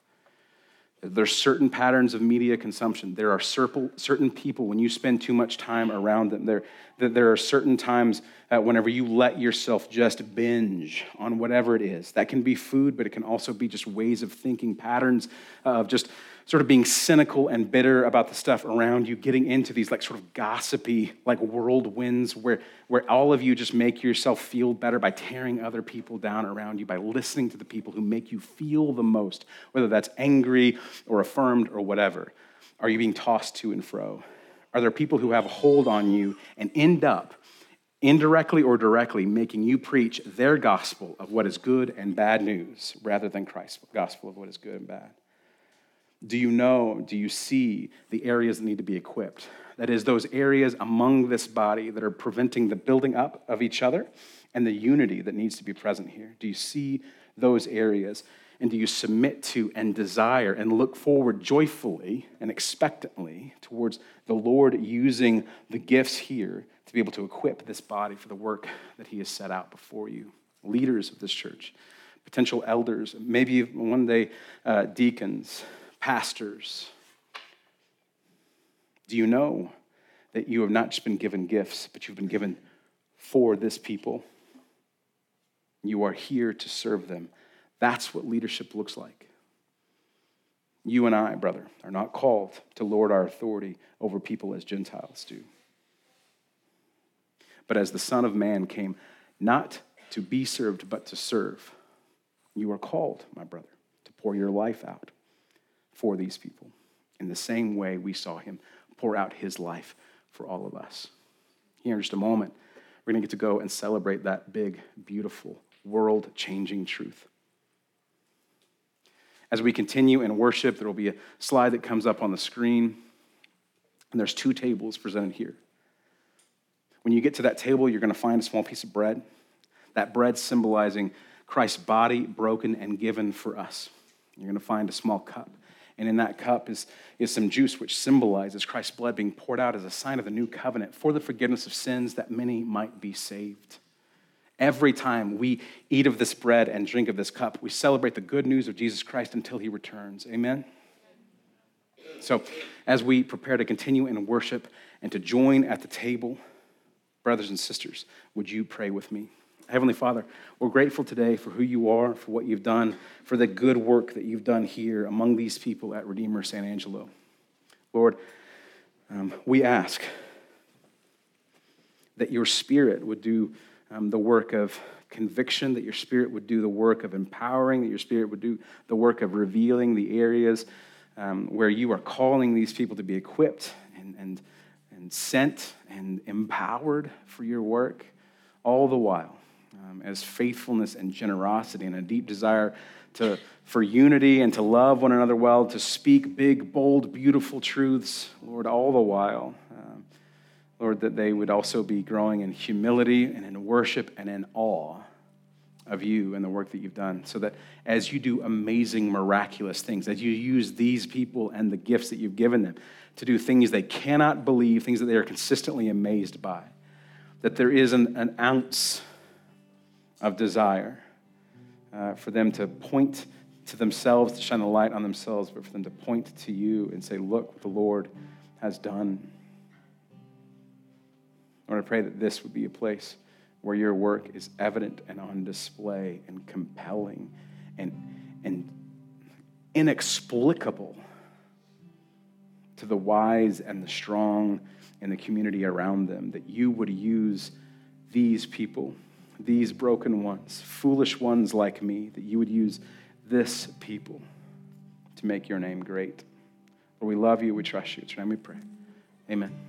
there's 1.01 1.33
certain 1.35 1.69
patterns 1.69 2.13
of 2.13 2.21
media 2.21 2.57
consumption. 2.57 3.15
There 3.15 3.31
are 3.31 3.39
certain 3.39 4.29
people, 4.31 4.67
when 4.67 4.79
you 4.79 4.89
spend 4.89 5.21
too 5.21 5.33
much 5.33 5.57
time 5.57 5.91
around 5.91 6.31
them, 6.31 6.45
there, 6.45 6.63
there 6.97 7.31
are 7.31 7.37
certain 7.37 7.77
times 7.77 8.21
uh, 8.51 8.59
whenever 8.59 8.89
you 8.89 9.05
let 9.05 9.39
yourself 9.39 9.89
just 9.89 10.35
binge 10.35 11.05
on 11.17 11.37
whatever 11.37 11.75
it 11.75 11.81
is. 11.81 12.11
That 12.13 12.27
can 12.27 12.41
be 12.41 12.53
food, 12.53 12.97
but 12.97 13.05
it 13.05 13.11
can 13.11 13.23
also 13.23 13.53
be 13.53 13.69
just 13.69 13.87
ways 13.87 14.23
of 14.23 14.33
thinking, 14.33 14.75
patterns 14.75 15.29
of 15.63 15.87
just 15.87 16.09
sort 16.49 16.61
of 16.61 16.67
being 16.67 16.83
cynical 16.83 17.47
and 17.47 17.69
bitter 17.69 18.05
about 18.05 18.27
the 18.27 18.33
stuff 18.33 18.65
around 18.65 19.07
you, 19.07 19.15
getting 19.15 19.45
into 19.45 19.71
these 19.71 19.91
like 19.91 20.01
sort 20.01 20.19
of 20.19 20.33
gossipy, 20.33 21.13
like 21.23 21.37
whirlwinds 21.37 22.35
where, 22.35 22.59
where 22.87 23.07
all 23.07 23.31
of 23.31 23.43
you 23.43 23.53
just 23.53 23.71
make 23.71 24.01
yourself 24.01 24.41
feel 24.41 24.73
better 24.73 24.97
by 24.97 25.11
tearing 25.11 25.61
other 25.61 25.83
people 25.83 26.17
down 26.17 26.47
around 26.47 26.79
you, 26.79 26.87
by 26.87 26.97
listening 26.97 27.51
to 27.51 27.57
the 27.57 27.63
people 27.63 27.93
who 27.93 28.01
make 28.01 28.31
you 28.31 28.39
feel 28.39 28.93
the 28.93 29.03
most, 29.03 29.45
whether 29.73 29.87
that's 29.87 30.09
angry 30.17 30.75
or 31.05 31.19
affirmed 31.19 31.69
or 31.69 31.81
whatever. 31.81 32.33
Are 32.79 32.89
you 32.89 32.97
being 32.97 33.13
tossed 33.13 33.57
to 33.57 33.71
and 33.71 33.85
fro? 33.85 34.23
Are 34.73 34.81
there 34.81 34.89
people 34.89 35.19
who 35.19 35.29
have 35.33 35.45
a 35.45 35.49
hold 35.49 35.87
on 35.87 36.09
you 36.09 36.35
and 36.57 36.71
end 36.73 37.03
up 37.03 37.35
indirectly 38.01 38.63
or 38.63 38.75
directly 38.75 39.27
making 39.27 39.61
you 39.61 39.77
preach 39.77 40.19
their 40.25 40.57
gospel 40.57 41.15
of 41.19 41.31
what 41.31 41.45
is 41.45 41.59
good 41.59 41.93
and 41.95 42.15
bad 42.15 42.41
news 42.41 42.97
rather 43.03 43.29
than 43.29 43.45
Christ's 43.45 43.85
gospel 43.93 44.29
of 44.29 44.37
what 44.37 44.49
is 44.49 44.57
good 44.57 44.73
and 44.73 44.87
bad? 44.87 45.11
Do 46.25 46.37
you 46.37 46.51
know, 46.51 47.01
do 47.05 47.17
you 47.17 47.29
see 47.29 47.91
the 48.09 48.25
areas 48.25 48.57
that 48.59 48.65
need 48.65 48.77
to 48.77 48.83
be 48.83 48.95
equipped? 48.95 49.47
That 49.77 49.89
is, 49.89 50.03
those 50.03 50.25
areas 50.33 50.75
among 50.79 51.29
this 51.29 51.47
body 51.47 51.89
that 51.89 52.03
are 52.03 52.11
preventing 52.11 52.67
the 52.67 52.75
building 52.75 53.15
up 53.15 53.43
of 53.47 53.61
each 53.61 53.81
other 53.81 54.07
and 54.53 54.67
the 54.67 54.71
unity 54.71 55.21
that 55.21 55.33
needs 55.33 55.55
to 55.57 55.63
be 55.63 55.73
present 55.73 56.09
here. 56.09 56.35
Do 56.39 56.47
you 56.47 56.53
see 56.53 57.01
those 57.37 57.65
areas? 57.67 58.23
And 58.59 58.69
do 58.69 58.75
you 58.75 58.87
submit 58.87 59.41
to 59.43 59.71
and 59.73 59.95
desire 59.95 60.51
and 60.51 60.73
look 60.73 60.97
forward 60.97 61.41
joyfully 61.41 62.27
and 62.41 62.51
expectantly 62.51 63.53
towards 63.61 63.99
the 64.25 64.33
Lord 64.33 64.83
using 64.83 65.45
the 65.69 65.79
gifts 65.79 66.17
here 66.17 66.65
to 66.85 66.93
be 66.93 66.99
able 66.99 67.13
to 67.13 67.23
equip 67.23 67.65
this 67.65 67.79
body 67.79 68.15
for 68.15 68.27
the 68.27 68.35
work 68.35 68.67
that 68.97 69.07
He 69.07 69.19
has 69.19 69.29
set 69.29 69.51
out 69.51 69.71
before 69.71 70.09
you? 70.09 70.33
Leaders 70.61 71.09
of 71.09 71.19
this 71.19 71.31
church, 71.31 71.73
potential 72.25 72.61
elders, 72.67 73.15
maybe 73.17 73.63
one 73.63 74.05
day 74.05 74.31
uh, 74.65 74.83
deacons, 74.83 75.63
pastors, 75.99 76.89
do 79.07 79.17
you 79.17 79.27
know 79.27 79.71
that 80.33 80.47
you 80.47 80.61
have 80.61 80.69
not 80.69 80.91
just 80.91 81.03
been 81.03 81.17
given 81.17 81.47
gifts, 81.47 81.89
but 81.91 82.07
you've 82.07 82.17
been 82.17 82.27
given 82.27 82.57
for 83.17 83.55
this 83.55 83.77
people? 83.77 84.23
You 85.83 86.03
are 86.03 86.13
here 86.13 86.53
to 86.53 86.69
serve 86.69 87.07
them. 87.07 87.29
That's 87.79 88.13
what 88.13 88.27
leadership 88.27 88.75
looks 88.75 88.97
like. 88.97 89.29
You 90.85 91.05
and 91.05 91.15
I, 91.15 91.35
brother, 91.35 91.65
are 91.83 91.91
not 91.91 92.13
called 92.13 92.53
to 92.75 92.83
lord 92.83 93.11
our 93.11 93.25
authority 93.25 93.77
over 93.99 94.19
people 94.19 94.53
as 94.53 94.63
Gentiles 94.63 95.25
do. 95.27 95.43
But 97.67 97.77
as 97.77 97.91
the 97.91 97.99
Son 97.99 98.25
of 98.25 98.35
Man 98.35 98.65
came 98.65 98.95
not 99.39 99.81
to 100.11 100.21
be 100.21 100.45
served, 100.45 100.89
but 100.89 101.05
to 101.07 101.15
serve, 101.15 101.73
you 102.55 102.71
are 102.71 102.77
called, 102.77 103.25
my 103.35 103.43
brother, 103.43 103.69
to 104.05 104.11
pour 104.13 104.35
your 104.35 104.49
life 104.49 104.83
out 104.85 105.11
for 105.99 106.15
these 106.15 106.37
people 106.37 106.67
in 107.19 107.27
the 107.27 107.35
same 107.35 107.75
way 107.75 107.97
we 107.97 108.13
saw 108.13 108.37
him 108.37 108.57
pour 108.95 109.17
out 109.17 109.33
his 109.33 109.59
life 109.59 109.97
for 110.31 110.47
all 110.47 110.65
of 110.65 110.73
us. 110.73 111.07
Here 111.83 111.95
in 111.95 112.01
just 112.01 112.13
a 112.13 112.17
moment, 112.17 112.53
we're 113.05 113.11
going 113.11 113.21
to 113.21 113.27
get 113.27 113.31
to 113.31 113.35
go 113.35 113.59
and 113.59 113.69
celebrate 113.69 114.23
that 114.23 114.53
big, 114.53 114.79
beautiful, 115.05 115.61
world 115.83 116.29
changing 116.35 116.85
truth. 116.85 117.25
As 119.51 119.61
we 119.61 119.73
continue 119.73 120.21
in 120.21 120.37
worship, 120.37 120.77
there 120.77 120.87
will 120.87 120.93
be 120.93 121.09
a 121.09 121.15
slide 121.39 121.73
that 121.73 121.83
comes 121.83 122.07
up 122.07 122.23
on 122.23 122.31
the 122.31 122.37
screen, 122.37 122.95
and 124.11 124.19
there's 124.19 124.33
two 124.33 124.53
tables 124.53 124.97
presented 124.97 125.33
here. 125.33 125.55
When 127.01 127.13
you 127.13 127.19
get 127.19 127.33
to 127.35 127.41
that 127.41 127.57
table, 127.57 127.89
you're 127.89 127.99
going 127.99 128.13
to 128.13 128.17
find 128.17 128.39
a 128.39 128.45
small 128.45 128.63
piece 128.63 128.85
of 128.85 128.93
bread. 128.93 129.21
That 129.95 130.13
bread 130.13 130.37
symbolizing 130.37 131.11
Christ's 131.45 131.77
body 131.77 132.21
broken 132.21 132.75
and 132.75 132.97
given 132.97 133.33
for 133.33 133.57
us. 133.57 133.89
You're 134.37 134.47
going 134.47 134.57
to 134.57 134.65
find 134.65 134.87
a 134.87 134.93
small 134.93 135.19
cup. 135.19 135.49
And 135.99 136.07
in 136.07 136.15
that 136.15 136.37
cup 136.37 136.69
is, 136.69 136.87
is 137.19 137.31
some 137.31 137.49
juice 137.49 137.79
which 137.79 137.97
symbolizes 137.97 138.63
Christ's 138.63 138.95
blood 138.95 139.17
being 139.17 139.33
poured 139.33 139.59
out 139.59 139.75
as 139.75 139.83
a 139.83 139.89
sign 139.91 140.17
of 140.17 140.23
the 140.23 140.31
new 140.31 140.47
covenant 140.47 140.95
for 140.95 141.11
the 141.11 141.19
forgiveness 141.19 141.67
of 141.67 141.73
sins 141.73 142.13
that 142.13 142.31
many 142.31 142.63
might 142.63 143.01
be 143.01 143.11
saved. 143.11 143.79
Every 144.57 144.93
time 144.93 145.37
we 145.37 145.59
eat 145.89 146.07
of 146.07 146.17
this 146.17 146.33
bread 146.33 146.69
and 146.69 146.87
drink 146.87 147.09
of 147.09 147.17
this 147.17 147.29
cup, 147.29 147.57
we 147.61 147.69
celebrate 147.69 148.15
the 148.15 148.21
good 148.21 148.47
news 148.47 148.69
of 148.69 148.77
Jesus 148.77 149.03
Christ 149.03 149.33
until 149.33 149.57
he 149.57 149.67
returns. 149.67 150.25
Amen? 150.25 150.63
So, 152.21 152.43
as 152.87 153.03
we 153.03 153.21
prepare 153.21 153.57
to 153.57 153.65
continue 153.65 154.07
in 154.07 154.25
worship 154.25 154.69
and 155.01 155.11
to 155.11 155.19
join 155.19 155.65
at 155.65 155.81
the 155.81 155.87
table, 155.89 156.37
brothers 157.23 157.49
and 157.49 157.59
sisters, 157.59 158.05
would 158.35 158.49
you 158.49 158.63
pray 158.63 158.89
with 158.89 159.11
me? 159.11 159.29
Heavenly 159.69 159.93
Father, 159.93 160.25
we're 160.57 160.69
grateful 160.69 161.03
today 161.03 161.35
for 161.35 161.51
who 161.51 161.61
you 161.61 161.89
are, 161.89 162.15
for 162.15 162.31
what 162.31 162.45
you've 162.45 162.63
done, 162.63 162.97
for 163.23 163.37
the 163.37 163.45
good 163.45 163.77
work 163.77 164.15
that 164.15 164.23
you've 164.23 164.43
done 164.43 164.63
here 164.63 165.05
among 165.05 165.35
these 165.35 165.59
people 165.59 165.93
at 165.93 166.07
Redeemer 166.07 166.41
San 166.41 166.65
Angelo. 166.65 167.07
Lord, 167.93 168.17
um, 169.11 169.31
we 169.45 169.63
ask 169.63 170.01
that 172.17 172.31
your 172.31 172.47
Spirit 172.47 173.05
would 173.05 173.21
do 173.21 173.53
um, 173.91 174.09
the 174.09 174.17
work 174.17 174.53
of 174.53 174.77
conviction, 175.11 175.75
that 175.75 175.83
your 175.83 175.93
Spirit 175.93 176.31
would 176.31 176.47
do 176.47 176.61
the 176.61 176.69
work 176.69 177.03
of 177.03 177.13
empowering, 177.13 177.81
that 177.81 177.89
your 177.89 177.99
Spirit 177.99 178.31
would 178.31 178.41
do 178.41 178.57
the 178.87 178.95
work 178.95 179.21
of 179.21 179.35
revealing 179.35 179.93
the 179.93 180.19
areas 180.19 180.65
um, 181.15 181.45
where 181.45 181.69
you 181.69 181.91
are 181.91 181.99
calling 181.99 182.55
these 182.55 182.73
people 182.73 182.95
to 182.95 183.03
be 183.03 183.13
equipped 183.13 183.71
and, 183.99 184.15
and, 184.17 184.41
and 184.95 185.13
sent 185.13 185.73
and 185.91 186.21
empowered 186.25 187.11
for 187.27 187.43
your 187.43 187.61
work, 187.61 188.03
all 188.63 188.87
the 188.87 188.97
while 188.97 189.38
um, 189.73 190.01
as 190.03 190.23
faithfulness 190.23 190.95
and 190.95 191.11
generosity 191.13 191.85
and 191.85 191.95
a 191.95 192.01
deep 192.01 192.25
desire 192.25 192.73
to, 193.15 193.37
for 193.63 193.81
unity 193.81 194.41
and 194.41 194.53
to 194.53 194.61
love 194.61 195.01
one 195.01 195.11
another 195.11 195.35
well, 195.35 195.65
to 195.65 195.79
speak 195.79 196.35
big, 196.35 196.71
bold, 196.71 197.13
beautiful 197.13 197.61
truths, 197.61 198.29
Lord, 198.41 198.67
all 198.67 198.91
the 198.91 198.99
while. 198.99 199.53
Um, 199.71 200.05
Lord, 200.79 201.01
that 201.01 201.15
they 201.15 201.33
would 201.33 201.49
also 201.49 201.83
be 201.83 202.01
growing 202.01 202.41
in 202.41 202.51
humility 202.51 203.25
and 203.25 203.45
in 203.45 203.65
worship 203.65 204.11
and 204.17 204.29
in 204.29 204.45
awe 204.53 204.97
of 205.85 206.03
you 206.03 206.35
and 206.35 206.45
the 206.45 206.49
work 206.49 206.71
that 206.71 206.77
you've 206.77 206.93
done. 206.93 207.25
So 207.25 207.39
that 207.39 207.55
as 207.85 208.13
you 208.13 208.19
do 208.19 208.43
amazing, 208.43 209.11
miraculous 209.11 209.81
things, 209.81 210.07
as 210.07 210.21
you 210.21 210.31
use 210.31 210.73
these 210.73 211.07
people 211.07 211.49
and 211.49 211.71
the 211.71 211.77
gifts 211.77 212.11
that 212.11 212.17
you've 212.17 212.35
given 212.35 212.61
them 212.61 212.75
to 213.17 213.25
do 213.25 213.37
things 213.37 213.71
they 213.71 213.81
cannot 213.81 214.45
believe, 214.45 214.83
things 214.83 214.99
that 214.99 215.07
they 215.07 215.15
are 215.15 215.23
consistently 215.23 215.89
amazed 215.89 216.41
by, 216.41 216.61
that 217.41 217.55
there 217.55 217.71
is 217.71 217.91
an, 217.91 218.15
an 218.15 218.35
ounce 218.39 219.01
of 220.21 220.37
desire 220.37 221.01
uh, 221.93 222.13
for 222.15 222.31
them 222.31 222.51
to 222.53 222.67
point 222.67 223.25
to 223.67 223.77
themselves, 223.77 224.33
to 224.33 224.41
shine 224.41 224.59
the 224.59 224.65
light 224.65 224.93
on 224.93 225.03
themselves, 225.03 225.51
but 225.51 225.63
for 225.65 225.71
them 225.71 225.83
to 225.83 225.89
point 225.89 226.35
to 226.37 226.51
you 226.51 226.89
and 226.91 227.03
say, 227.03 227.17
Look 227.17 227.53
what 227.53 227.61
the 227.61 227.67
Lord 227.67 228.09
has 228.61 228.77
done. 228.77 229.31
I 231.67 231.73
want 231.73 231.85
to 231.85 231.87
pray 231.87 232.01
that 232.01 232.19
this 232.19 232.43
would 232.43 232.53
be 232.53 232.65
a 232.65 232.69
place 232.69 233.15
where 233.61 233.75
your 233.75 233.93
work 233.93 234.29
is 234.33 234.49
evident 234.57 235.01
and 235.07 235.19
on 235.19 235.43
display 235.43 236.21
and 236.27 236.45
compelling 236.47 237.31
and, 237.77 238.39
and 238.43 238.69
inexplicable 239.75 240.95
to 242.77 242.85
the 242.85 242.97
wise 242.97 243.59
and 243.59 243.83
the 243.83 243.87
strong 243.87 244.61
in 245.01 245.09
the 245.09 245.17
community 245.17 245.63
around 245.63 246.07
them, 246.07 246.31
that 246.31 246.49
you 246.49 246.71
would 246.71 246.89
use 246.89 247.51
these 248.11 248.45
people 248.45 248.95
these 249.39 249.71
broken 249.71 250.23
ones, 250.23 250.61
foolish 250.65 251.19
ones 251.19 251.53
like 251.53 251.81
me, 251.81 252.09
that 252.09 252.23
you 252.23 252.39
would 252.39 252.49
use 252.49 252.79
this 253.27 253.67
people 253.79 254.21
to 255.15 255.25
make 255.25 255.47
your 255.47 255.59
name 255.59 255.81
great. 255.81 256.23
Lord, 256.99 257.15
we 257.15 257.21
love 257.21 257.43
you. 257.43 257.53
We 257.53 257.63
trust 257.63 257.97
you. 257.97 258.03
It's 258.03 258.13
your 258.13 258.25
name 258.25 258.29
we 258.29 258.35
pray. 258.35 258.57
Amen. 259.29 259.68